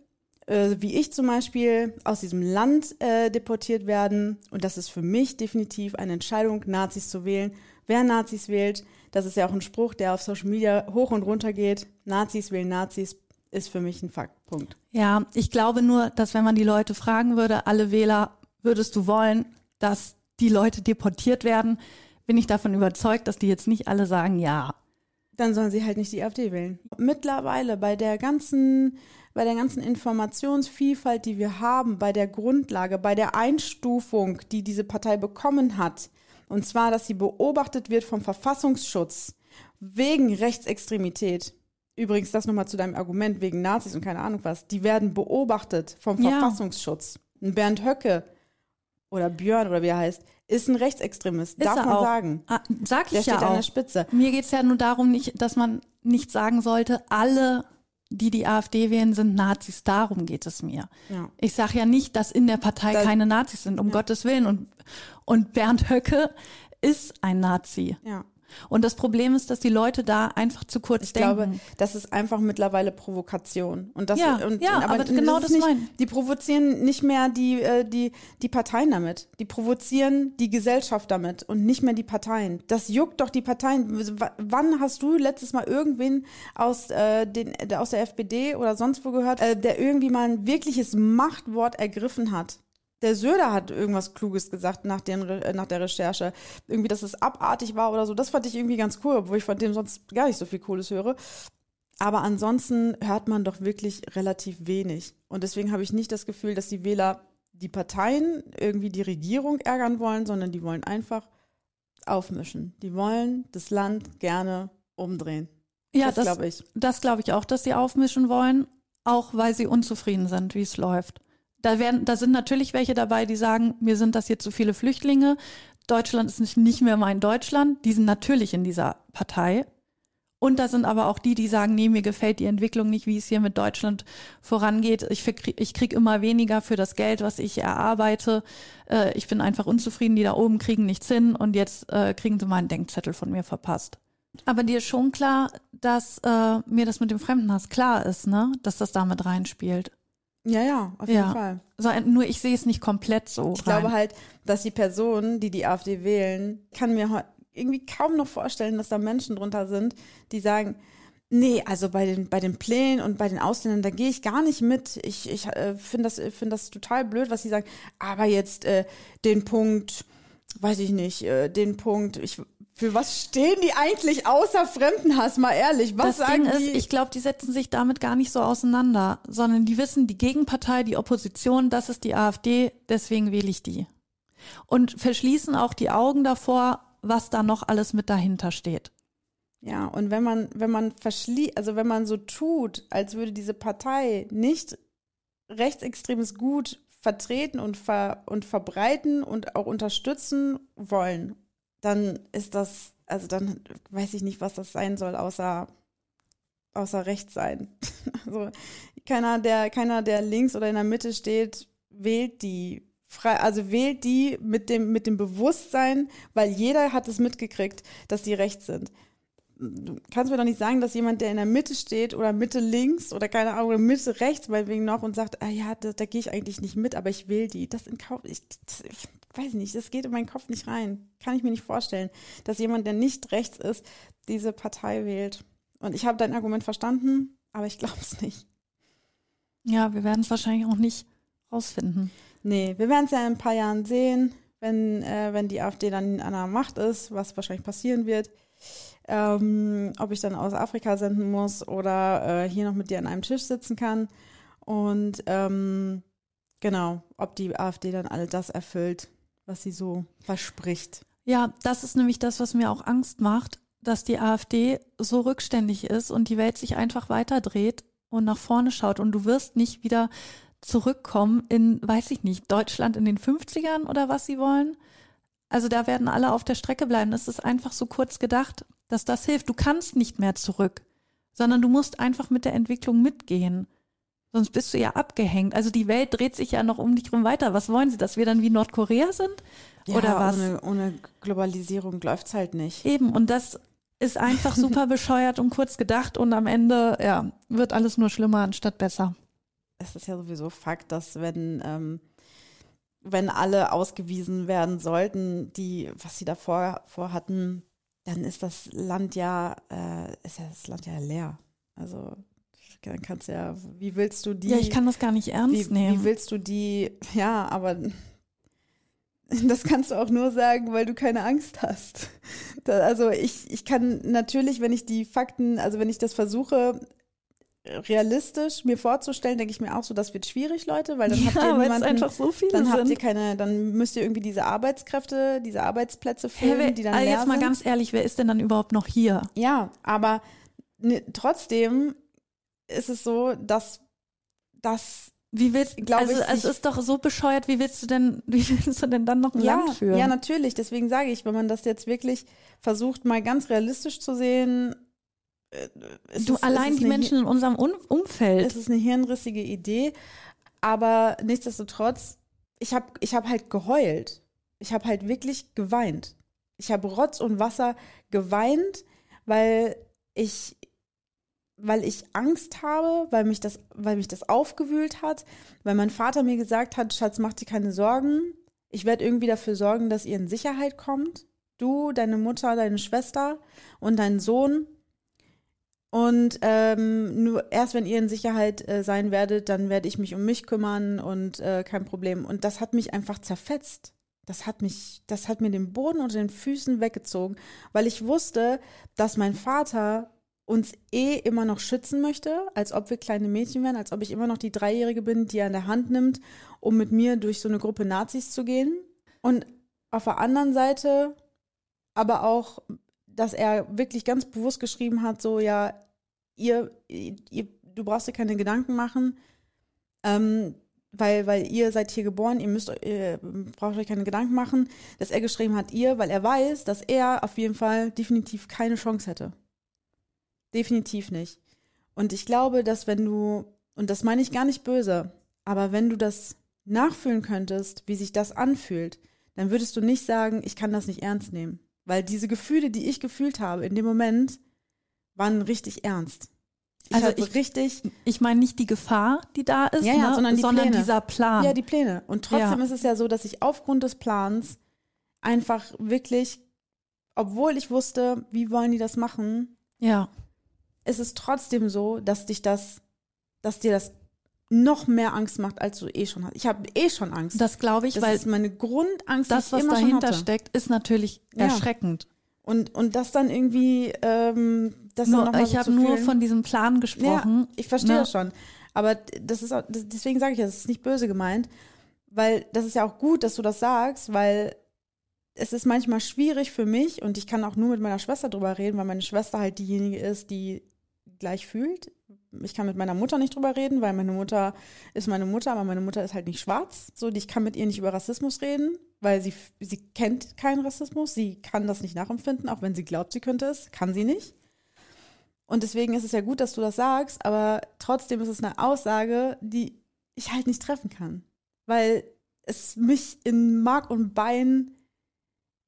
[0.46, 4.38] äh, wie ich zum Beispiel aus diesem Land äh, deportiert werden.
[4.50, 7.52] Und das ist für mich definitiv eine Entscheidung, Nazis zu wählen.
[7.86, 11.22] Wer Nazis wählt, das ist ja auch ein Spruch, der auf Social Media hoch und
[11.22, 11.86] runter geht.
[12.06, 13.14] Nazis wählen Nazis
[13.52, 14.44] ist für mich ein Fakt.
[14.46, 14.76] Punkt.
[14.90, 19.06] Ja, ich glaube nur, dass wenn man die Leute fragen würde, alle Wähler, würdest du
[19.06, 19.46] wollen,
[19.78, 21.78] dass die Leute deportiert werden,
[22.26, 24.74] bin ich davon überzeugt, dass die jetzt nicht alle sagen, ja.
[25.36, 26.78] Dann sollen sie halt nicht die AfD wählen.
[26.98, 28.98] Mittlerweile bei der ganzen,
[29.34, 34.84] bei der ganzen Informationsvielfalt, die wir haben, bei der Grundlage, bei der Einstufung, die diese
[34.84, 36.10] Partei bekommen hat,
[36.48, 39.34] und zwar, dass sie beobachtet wird vom Verfassungsschutz
[39.80, 41.54] wegen Rechtsextremität.
[41.96, 44.66] Übrigens, das nochmal zu deinem Argument wegen Nazis und keine Ahnung was.
[44.66, 46.30] Die werden beobachtet vom Ja.
[46.38, 47.18] Verfassungsschutz.
[47.42, 48.24] Ein Bernd Höcke
[49.10, 51.58] oder Björn oder wie er heißt, ist ein Rechtsextremist.
[51.58, 52.02] Ist Darf man auch.
[52.02, 52.44] sagen.
[52.46, 53.62] Ah, sag Der ich ja steht an der auch.
[53.62, 54.06] Spitze.
[54.10, 57.64] Mir geht's ja nur darum, nicht, dass man nicht sagen sollte, alle,
[58.10, 59.84] die die AfD wählen, sind Nazis.
[59.84, 60.88] Darum geht es mir.
[61.10, 61.28] Ja.
[61.38, 64.46] Ich sage ja nicht, dass in der Partei Da- keine Nazis sind, um Gottes Willen.
[64.46, 64.68] Und,
[65.26, 66.30] und Bernd Höcke
[66.80, 67.96] ist ein Nazi.
[68.04, 68.24] Ja.
[68.68, 71.34] Und das Problem ist, dass die Leute da einfach zu kurz Ich denken.
[71.36, 73.90] glaube, das ist einfach mittlerweile Provokation.
[73.94, 77.28] Und das, Ja, und, ja, aber genau ist das nicht, mein- Die provozieren nicht mehr
[77.28, 79.28] die, äh, die, die Parteien damit.
[79.38, 82.62] Die provozieren die Gesellschaft damit und nicht mehr die Parteien.
[82.66, 84.10] Das juckt doch die Parteien.
[84.38, 89.04] Wann hast du letztes Mal irgendwen aus, äh, den, der- aus der FPD oder sonst
[89.04, 92.58] wo gehört, äh, der irgendwie mal ein wirkliches Machtwort ergriffen hat?
[93.02, 96.32] Der Söder hat irgendwas Kluges gesagt nach, den, äh, nach der Recherche.
[96.68, 98.14] Irgendwie, dass es abartig war oder so.
[98.14, 100.60] Das fand ich irgendwie ganz cool, obwohl ich von dem sonst gar nicht so viel
[100.60, 101.16] Cooles höre.
[101.98, 105.14] Aber ansonsten hört man doch wirklich relativ wenig.
[105.28, 107.20] Und deswegen habe ich nicht das Gefühl, dass die Wähler
[107.52, 111.28] die Parteien irgendwie die Regierung ärgern wollen, sondern die wollen einfach
[112.06, 112.74] aufmischen.
[112.82, 115.48] Die wollen das Land gerne umdrehen.
[115.94, 116.64] ja, das das, glaube ich.
[116.74, 118.66] das glaube ich auch, dass sie aufmischen wollen,
[119.04, 121.20] auch weil sie unzufrieden sind, wie es läuft.
[121.62, 124.74] Da, werden, da sind natürlich welche dabei, die sagen, mir sind das hier zu viele
[124.74, 125.36] Flüchtlinge,
[125.86, 127.84] Deutschland ist nicht, mehr mein Deutschland.
[127.84, 129.66] Die sind natürlich in dieser Partei.
[130.38, 133.16] Und da sind aber auch die, die sagen, nee, mir gefällt die Entwicklung nicht, wie
[133.16, 134.04] es hier mit Deutschland
[134.40, 135.06] vorangeht.
[135.10, 138.42] Ich, verkrie- ich krieg immer weniger für das Geld, was ich erarbeite.
[138.90, 142.40] Äh, ich bin einfach unzufrieden, die da oben kriegen nichts hin und jetzt äh, kriegen
[142.40, 143.98] sie mal einen Denkzettel von mir verpasst.
[144.44, 148.52] Aber dir ist schon klar, dass äh, mir das mit dem Fremdenhass klar ist, ne?
[148.62, 149.92] Dass das damit reinspielt.
[150.44, 151.32] Ja, ja, auf jeden Ja.
[151.32, 151.60] Fall.
[151.78, 153.52] So, nur ich sehe es nicht komplett so.
[153.54, 153.80] Ich rein.
[153.80, 154.14] glaube halt,
[154.44, 158.98] dass die Personen, die die AfD wählen, kann mir irgendwie kaum noch vorstellen, dass da
[158.98, 159.94] Menschen drunter sind,
[160.32, 160.74] die sagen,
[161.28, 164.42] nee, also bei den, bei den Plänen und bei den Ausländern, da gehe ich gar
[164.42, 164.98] nicht mit.
[165.04, 167.66] Ich, ich äh, finde das, find das total blöd, was sie sagen.
[167.98, 168.84] Aber jetzt äh,
[169.24, 170.04] den Punkt,
[170.60, 172.40] weiß ich nicht, äh, den Punkt, ich,
[172.82, 175.96] für was stehen die eigentlich außer Fremdenhass, mal ehrlich?
[175.96, 176.64] Was das sagen Ding die?
[176.64, 180.18] ist, ich glaube, die setzen sich damit gar nicht so auseinander, sondern die wissen, die
[180.18, 183.86] Gegenpartei, die Opposition, das ist die AfD, deswegen wähle ich die.
[184.66, 188.90] Und verschließen auch die Augen davor, was da noch alles mit dahinter steht.
[189.60, 193.54] Ja, und wenn man, wenn man verschließt, also wenn man so tut, als würde diese
[193.54, 194.76] Partei nicht
[195.48, 201.36] rechtsextremes Gut vertreten und, ver und verbreiten und auch unterstützen wollen,
[201.82, 203.60] dann ist das, also dann
[203.90, 205.66] weiß ich nicht, was das sein soll, außer,
[206.72, 207.68] außer rechts sein.
[208.24, 208.50] Also
[209.04, 214.04] keiner, der, keiner, der links oder in der Mitte steht, wählt die frei, also wählt
[214.04, 218.90] die mit dem, mit dem Bewusstsein, weil jeder hat es mitgekriegt, dass die rechts sind
[219.62, 222.60] du kannst mir doch nicht sagen, dass jemand, der in der Mitte steht oder Mitte
[222.60, 226.04] links oder keine Ahnung, oder Mitte rechts meinetwegen noch und sagt, ah ja, da, da
[226.04, 227.68] gehe ich eigentlich nicht mit, aber ich will die.
[227.68, 231.10] Das in Kauf, ich, das, ich weiß nicht, das geht in meinen Kopf nicht rein.
[231.22, 232.10] Kann ich mir nicht vorstellen,
[232.44, 233.84] dass jemand, der nicht rechts ist,
[234.28, 235.44] diese Partei wählt.
[235.78, 238.46] Und ich habe dein Argument verstanden, aber ich glaube es nicht.
[239.64, 241.06] Ja, wir werden es wahrscheinlich auch nicht
[241.50, 242.10] rausfinden.
[242.42, 245.90] Nee, wir werden es ja in ein paar Jahren sehen, wenn, äh, wenn die AfD
[245.90, 248.30] dann an der Macht ist, was wahrscheinlich passieren wird.
[249.08, 253.06] Ähm, ob ich dann aus Afrika senden muss oder äh, hier noch mit dir an
[253.06, 254.08] einem Tisch sitzen kann.
[254.60, 256.02] Und ähm,
[256.60, 259.08] genau, ob die AfD dann all das erfüllt,
[259.46, 261.04] was sie so verspricht.
[261.24, 265.84] Ja, das ist nämlich das, was mir auch Angst macht, dass die AfD so rückständig
[265.84, 269.82] ist und die Welt sich einfach weiterdreht und nach vorne schaut und du wirst nicht
[269.84, 270.08] wieder
[270.60, 274.76] zurückkommen in, weiß ich nicht, Deutschland in den 50ern oder was sie wollen.
[275.48, 277.12] Also da werden alle auf der Strecke bleiben.
[277.12, 279.48] Es ist einfach so kurz gedacht, dass das hilft.
[279.48, 280.82] Du kannst nicht mehr zurück,
[281.32, 283.66] sondern du musst einfach mit der Entwicklung mitgehen.
[284.32, 285.54] Sonst bist du ja abgehängt.
[285.54, 287.52] Also die Welt dreht sich ja noch um dich rum weiter.
[287.52, 289.42] Was wollen sie, dass wir dann wie Nordkorea sind?
[289.88, 290.36] Oder was?
[290.36, 292.86] Ohne, ohne Globalisierung läuft's halt nicht.
[292.86, 293.58] Eben, und das
[293.98, 298.38] ist einfach super bescheuert und kurz gedacht und am Ende, ja, wird alles nur schlimmer
[298.38, 299.14] anstatt besser.
[299.78, 302.00] Es ist ja sowieso Fakt, dass wenn, ähm,
[303.02, 307.62] wenn alle ausgewiesen werden sollten, die, was sie davor vorhatten,
[308.04, 311.38] dann ist das Land ja, äh, ist ja das Land ja leer.
[311.74, 312.16] Also
[312.82, 315.70] dann kannst du ja, wie willst du die, ja, ich kann das gar nicht ernst
[315.70, 316.00] wie, nehmen.
[316.00, 317.76] wie willst du die, ja, aber
[319.44, 322.10] das kannst du auch nur sagen, weil du keine Angst hast.
[322.64, 326.80] Da, also ich, ich kann natürlich, wenn ich die Fakten, also wenn ich das versuche,
[327.64, 331.36] realistisch mir vorzustellen, denke ich mir auch so, das wird schwierig, Leute, weil dann habt
[331.36, 334.02] ihr ja, weil es niemanden, einfach so viele dann habt ihr keine, dann müsst ihr
[334.02, 337.42] irgendwie diese Arbeitskräfte, diese Arbeitsplätze Hey, füllen, wer, die dann also leer jetzt mal sind.
[337.42, 339.22] ganz ehrlich, wer ist denn dann überhaupt noch hier?
[339.36, 340.22] Ja, aber
[340.78, 341.94] ne, trotzdem
[342.66, 343.80] ist es so, dass
[344.60, 348.44] das Wie willst also ich, es ist doch so bescheuert, wie willst du denn, wie
[348.48, 349.98] willst du denn dann noch ein ja, Land führen?
[349.98, 350.54] ja, natürlich.
[350.54, 352.26] Deswegen sage ich, wenn man das jetzt wirklich
[352.58, 354.74] versucht, mal ganz realistisch zu sehen,
[356.12, 358.46] es du ist- allein die Menschen in unserem Un Umfeld.
[358.46, 359.92] Es ist eine hirnrissige Idee,
[360.60, 362.18] aber nichtsdestotrotz,
[362.58, 364.22] ich habe ich hab halt geheult.
[364.58, 366.16] Ich habe halt wirklich geweint.
[366.56, 367.74] ich habe Rotz und Wasser
[368.10, 368.84] geweint,
[369.26, 369.76] weil
[370.14, 370.56] ich
[371.56, 375.24] weil ich Angst habe, weil mich das, weil mich das aufgewühlt hat,
[375.64, 378.20] weil mein Vater mir gesagt hat, Schatz, mach dir keine Sorgen.
[378.70, 381.26] Ich werde irgendwie dafür sorgen, dass ihr in Sicherheit kommt.
[381.58, 383.38] Du, deine Mutter, deine Schwester
[383.80, 384.66] und dein Sohn.
[385.92, 390.14] Und ähm, nur erst wenn ihr in Sicherheit äh, sein werdet, dann werde ich mich
[390.14, 392.24] um mich kümmern und äh, kein Problem.
[392.24, 393.92] Und das hat mich einfach zerfetzt.
[394.24, 397.36] Das hat mich, das hat mir den Boden unter den Füßen weggezogen,
[397.72, 398.58] weil ich wusste,
[398.96, 400.10] dass mein Vater
[400.46, 404.12] uns eh immer noch schützen möchte, als ob wir kleine Mädchen wären, als ob ich
[404.12, 406.20] immer noch die Dreijährige bin, die er an der Hand nimmt,
[406.60, 408.74] um mit mir durch so eine Gruppe Nazis zu gehen.
[409.20, 409.46] Und
[409.90, 411.14] auf der anderen Seite
[411.92, 412.60] aber auch,
[413.14, 415.74] dass er wirklich ganz bewusst geschrieben hat, so ja,
[416.36, 419.16] ihr, ihr du brauchst dir keine Gedanken machen,
[420.02, 420.54] ähm,
[420.92, 423.18] weil, weil ihr seid hier geboren, ihr müsst, ihr
[423.56, 427.24] braucht euch keine Gedanken machen, dass er geschrieben hat, ihr, weil er weiß, dass er
[427.24, 429.32] auf jeden Fall definitiv keine Chance hätte.
[430.52, 431.40] Definitiv nicht.
[431.94, 435.12] Und ich glaube, dass wenn du, und das meine ich gar nicht böse,
[435.44, 438.98] aber wenn du das nachfühlen könntest, wie sich das anfühlt,
[439.34, 441.58] dann würdest du nicht sagen, ich kann das nicht ernst nehmen.
[441.84, 444.38] Weil diese Gefühle, die ich gefühlt habe in dem Moment,
[445.14, 446.28] waren richtig ernst.
[446.88, 450.14] Ich Also ich- richtig, Ich meine nicht die Gefahr, die da ist, Ja, ja, ne?
[450.14, 450.70] sondern die Pläne.
[450.76, 451.44] dieser Plan.
[451.44, 452.02] ja, die Pläne.
[452.06, 452.64] Und trotzdem Ja.
[452.64, 454.58] ist es ja so, dass ich aufgrund des Plans
[455.20, 456.40] einfach wirklich,
[457.14, 460.08] obwohl ich wusste, wie wollen die das machen, ja.
[460.84, 462.80] ist es trotzdem so, dass dich das,
[463.42, 463.92] dass dir das
[464.52, 466.36] noch mehr Angst macht, als du eh schon hast.
[466.36, 467.40] Ich habe eh schon Angst.
[467.40, 471.44] Das glaube ich, das weil ist meine Grundangst, das, was dahinter steckt, ist natürlich Ja.
[471.46, 472.06] erschreckend.
[472.42, 476.20] Und, und das dann irgendwie, ähm, das dann Nur, mal ich so habe nur von
[476.20, 477.48] diesem Plan gesprochen.
[477.56, 477.98] Ich verstehe Ne?
[478.00, 478.32] das schon.
[478.74, 481.48] Aber das ist auch, deswegen sage ich das, ist nicht böse gemeint,
[482.10, 484.54] weil das ist ja auch gut, dass du das sagst, weil
[485.34, 488.58] es ist manchmal schwierig für mich und ich kann auch nur mit meiner Schwester drüber
[488.58, 490.62] reden, weil meine Schwester halt diejenige ist, die
[491.18, 491.90] gleich fühlt.
[492.40, 494.54] Ich kann mit meiner Mutter nicht drüber reden, weil meine Mutter
[494.94, 496.90] ist meine Mutter, aber meine Mutter ist halt nicht schwarz.
[496.94, 501.12] So, ich kann mit ihr nicht über Rassismus reden, weil sie, sie kennt keinen Rassismus.
[501.14, 504.34] Sie kann das nicht nachempfinden, auch wenn sie glaubt, sie könnte es, kann sie nicht.
[505.46, 508.58] Und deswegen ist es ja gut, dass du das sagst, aber trotzdem ist es eine
[508.58, 509.82] Aussage, die
[510.14, 511.24] ich halt nicht treffen kann.
[511.66, 512.04] Weil
[512.44, 514.70] es mich in Mark und Bein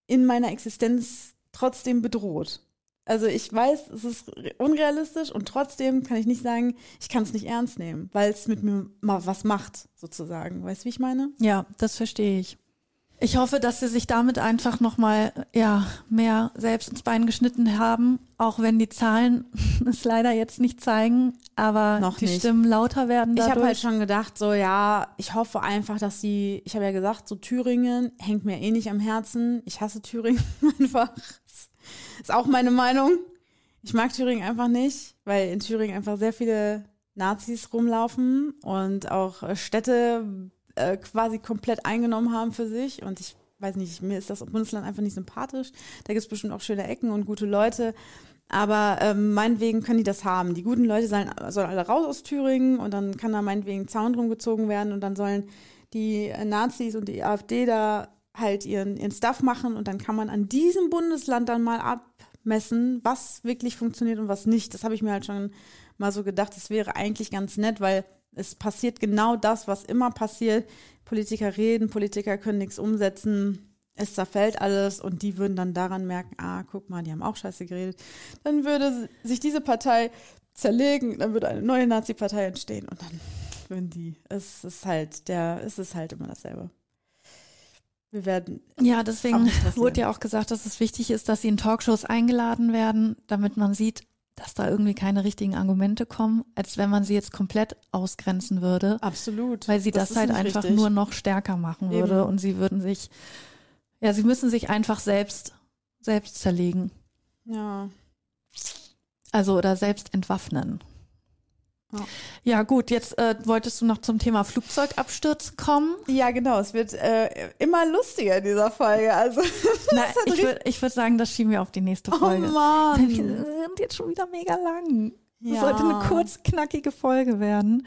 [0.06, 2.60] in meiner Existenz trotzdem bedroht.
[3.06, 7.32] Also ich weiß, es ist unrealistisch und trotzdem kann ich nicht sagen, ich kann es
[7.34, 10.64] nicht ernst nehmen, weil es mit mir mal was macht, sozusagen.
[10.64, 11.30] Weißt du, wie ich meine?
[11.38, 12.56] Ja, das verstehe ich.
[13.20, 18.18] Ich hoffe, dass sie sich damit einfach nochmal ja, mehr selbst ins Bein geschnitten haben,
[18.38, 19.44] auch wenn die Zahlen
[19.88, 22.40] es leider jetzt nicht zeigen, aber Noch die nicht.
[22.40, 23.56] Stimmen lauter werden Ich dadurch.
[23.56, 27.28] habe halt schon gedacht, so ja, ich hoffe einfach, dass sie, ich habe ja gesagt,
[27.28, 29.62] so Thüringen hängt mir eh nicht am Herzen.
[29.64, 30.42] Ich hasse Thüringen
[30.80, 31.10] einfach.
[32.24, 33.18] Ist auch meine Meinung.
[33.82, 39.42] Ich mag Thüringen einfach nicht, weil in Thüringen einfach sehr viele Nazis rumlaufen und auch
[39.42, 40.24] äh, Städte
[40.74, 43.02] äh, quasi komplett eingenommen haben für sich.
[43.02, 45.70] Und ich weiß nicht, mir ist das Bundesland einfach nicht sympathisch.
[46.04, 47.94] Da gibt es bestimmt auch schöne Ecken und gute Leute.
[48.48, 50.54] Aber ähm, meinetwegen können die das haben.
[50.54, 53.88] Die guten Leute sollen, sollen alle raus aus Thüringen und dann kann da meinetwegen ein
[53.88, 55.50] Zaun drum gezogen werden und dann sollen
[55.92, 60.16] die äh, Nazis und die AfD da halt ihren, ihren Stuff machen und dann kann
[60.16, 61.80] man an diesem Bundesland dann mal
[62.44, 64.74] abmessen, was wirklich funktioniert und was nicht.
[64.74, 65.50] Das habe ich mir halt schon
[65.96, 70.10] mal so gedacht, das wäre eigentlich ganz nett, weil es passiert genau das, was immer
[70.10, 70.68] passiert.
[71.04, 76.34] Politiker reden, Politiker können nichts umsetzen, es zerfällt alles und die würden dann daran merken,
[76.38, 78.02] ah, guck mal, die haben auch scheiße geredet.
[78.42, 80.10] Dann würde sich diese Partei
[80.52, 83.20] zerlegen, dann würde eine neue Nazi-Partei entstehen und dann
[83.68, 86.70] würden die, es ist halt, der, es ist halt immer dasselbe.
[88.14, 91.56] Wir werden, Ja, deswegen wurde ja auch gesagt, dass es wichtig ist, dass sie in
[91.56, 94.02] Talkshows eingeladen werden, damit man sieht,
[94.36, 98.98] dass da irgendwie keine richtigen Argumente kommen, als wenn man sie jetzt komplett ausgrenzen würde,
[99.02, 99.66] absolut.
[99.66, 100.76] weil sie das, ist halt einfach richtig.
[100.76, 102.02] nur noch stärker machen Eben.
[102.02, 103.10] würde und sie würden sich,
[104.00, 105.52] ja, sie müssen sich einfach selbst,
[105.98, 106.92] selbst zerlegen.
[107.46, 107.88] Ja.
[109.32, 110.78] Also oder selbst entwaffnen.
[111.94, 112.04] Ja.
[112.42, 115.94] Ja, gut, jetzt äh, wolltest du noch zum Thema Flugzeugabsturz kommen.
[116.06, 116.58] Ja, genau.
[116.60, 119.14] Es wird äh, immer lustiger in dieser Folge.
[119.14, 119.40] Also,
[119.92, 122.42] Na, ich würde würd sagen, das schieben wir auf die nächste oh Folge.
[122.42, 123.08] Wir Mann.
[123.08, 125.12] sind jetzt schon wieder mega lang.
[125.40, 125.60] Das Ja.
[125.60, 127.86] sollte eine kurz, knackige Folge werden.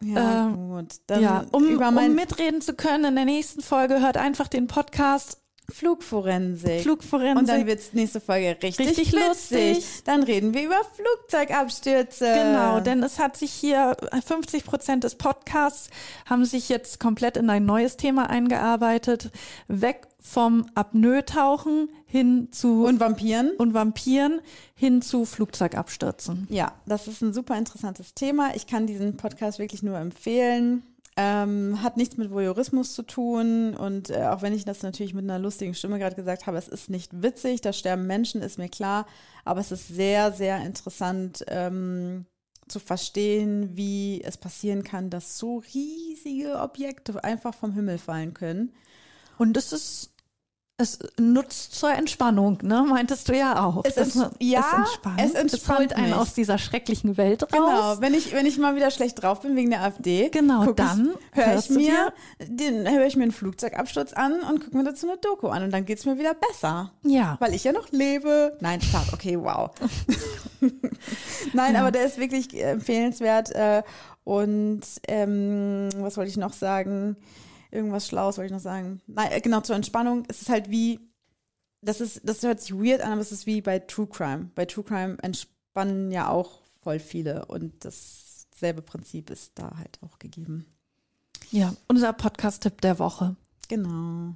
[0.00, 0.94] Ja, Ähm, gut.
[1.06, 4.48] Dann ja, um, über mein, um mitreden zu können in der nächsten Folge, hört einfach
[4.48, 5.38] den Podcast
[5.70, 6.82] Flugforensik.
[6.82, 7.38] Flugforensik.
[7.38, 9.28] Und dann wird's nächste Folge richtig, Richtig witzig.
[9.28, 9.84] lustig.
[10.04, 12.24] Dann reden wir über Flugzeugabstürze.
[12.24, 13.96] Genau, denn es hat sich hier
[14.26, 15.90] 50 Prozent des Podcasts
[16.26, 19.30] haben sich jetzt komplett in ein neues Thema eingearbeitet.
[19.68, 23.50] Weg vom Apnoe-Tauchen hin zu Und Vampiren?
[23.58, 24.40] und Vampiren
[24.74, 26.46] hin zu Flugzeugabstürzen.
[26.50, 28.54] Ja, das ist ein super interessantes Thema.
[28.56, 30.82] Ich kann diesen Podcast wirklich nur empfehlen.
[31.20, 35.24] Ähm, hat nichts mit Voyeurismus zu tun und äh, auch wenn ich das natürlich mit
[35.24, 38.68] einer lustigen Stimme gerade gesagt habe, es ist nicht witzig, da sterben Menschen, ist mir
[38.68, 39.04] klar,
[39.44, 42.26] aber es ist sehr, sehr interessant ähm,
[42.68, 48.72] zu verstehen, wie es passieren kann, dass so riesige Objekte einfach vom Himmel fallen können.
[49.38, 50.12] Und es ist
[50.80, 52.84] es nutzt zur Entspannung, ne?
[52.88, 53.84] Meintest du ja auch.
[53.84, 55.20] Es ents- ja, entspannt.
[55.20, 56.14] es entspannt holt einen mich.
[56.14, 57.50] aus dieser schrecklichen Welt raus.
[57.50, 61.14] Genau, wenn ich, wenn ich mal wieder schlecht drauf bin wegen der AfD, Genau, dann
[61.32, 62.12] ich, höre ich mir,
[62.46, 65.72] den, höre ich mir einen Flugzeugabsturz an und gucke mir dazu eine Doku an und
[65.72, 66.92] dann geht's mir wieder besser.
[67.02, 67.36] Ja.
[67.40, 68.56] Weil ich ja noch lebe.
[68.60, 69.70] Nein, Spaß, okay, wow.
[71.54, 73.50] Nein, aber der ist wirklich empfehlenswert.
[73.52, 73.82] Äh,
[74.22, 77.16] und ähm, was wollte ich noch sagen?
[77.70, 79.00] Irgendwas Schlaues wollte ich noch sagen.
[79.06, 80.24] Nein, äh, genau, zur Entspannung.
[80.28, 81.00] Es ist halt wie,
[81.82, 84.50] das ist, das hört sich weird an, aber es ist wie bei True Crime.
[84.54, 90.18] Bei True Crime entspannen ja auch voll viele und dasselbe Prinzip ist da halt auch
[90.18, 90.66] gegeben.
[91.50, 93.36] Ja, unser Podcast-Tipp der Woche.
[93.68, 94.34] Genau.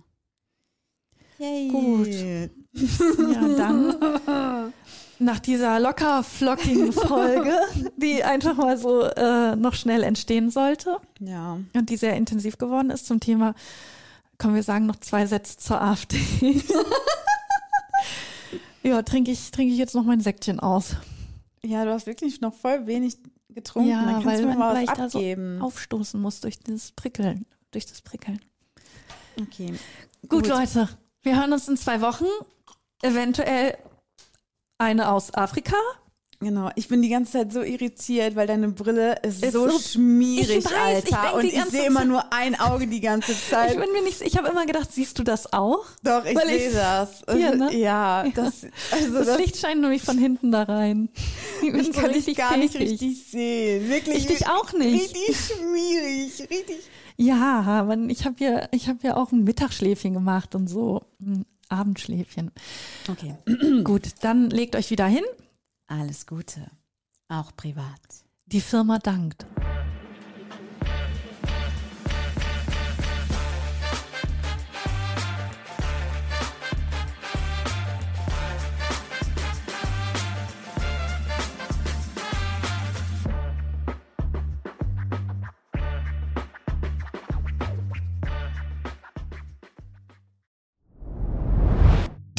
[1.39, 1.69] Yay.
[1.69, 2.09] Gut.
[2.75, 4.73] Ja, dann
[5.25, 7.55] nach dieser locker flockigen Folge,
[7.97, 11.59] die einfach mal so äh, noch schnell entstehen sollte Ja.
[11.75, 13.55] und die sehr intensiv geworden ist zum Thema,
[14.39, 16.19] können wir sagen, noch zwei Sätze zur AfD.
[18.83, 20.97] ja, trinke ich, trinke ich jetzt noch mein Säckchen aus.
[21.65, 23.19] Ja, du hast wirklich noch voll wenig
[23.51, 23.91] getrunken.
[23.91, 25.61] Ja, Dann kannst weil, du mir mal was da so abgeben.
[25.63, 27.47] aufstoßen muss durch das Prickeln.
[27.71, 28.41] Durch das Prickeln.
[29.41, 29.73] okay.
[30.29, 30.89] Gut, Leute,
[31.23, 32.25] wir hören uns in zwei Wochen.
[33.03, 33.77] Eventuell
[34.83, 35.77] eine aus Afrika.
[36.41, 36.71] Genau.
[36.75, 40.57] Ich bin die ganze Zeit so irritiert, weil deine Brille ist, Ist so, so- schmierig,
[40.57, 41.23] Ich weiß, ich Alter.
[41.23, 43.75] denk und ich sehe immer nur ein Auge die ganze Zeit.
[43.75, 45.85] Ich bin mir nicht, ich habe immer gedacht, siehst du das auch?
[46.03, 47.23] Doch, ich sehe ich- das.
[47.33, 47.73] Hier, ne?
[47.77, 51.11] Ja, das, also Das, das, Licht scheint nämlich von hinten da rein.
[51.63, 53.89] Ich ich so kann dich gar nicht richtig sehen.
[53.89, 54.17] Wirklich.
[54.17, 55.15] Ich dich auch nicht.
[55.15, 56.41] Richtig schmierig.
[56.41, 56.81] Richtig.
[57.19, 61.45] Ja, aber ich habe ja, ich habe ja auch ein Mittagsschläfchen gemacht und so ein
[61.73, 62.51] Abendschläfchen.
[63.09, 63.37] Okay.
[63.85, 65.25] Gut, dann legt euch wieder hin.
[65.87, 66.67] Alles Gute.
[67.29, 68.01] Auch privat.
[68.47, 69.47] Die Firma dankt.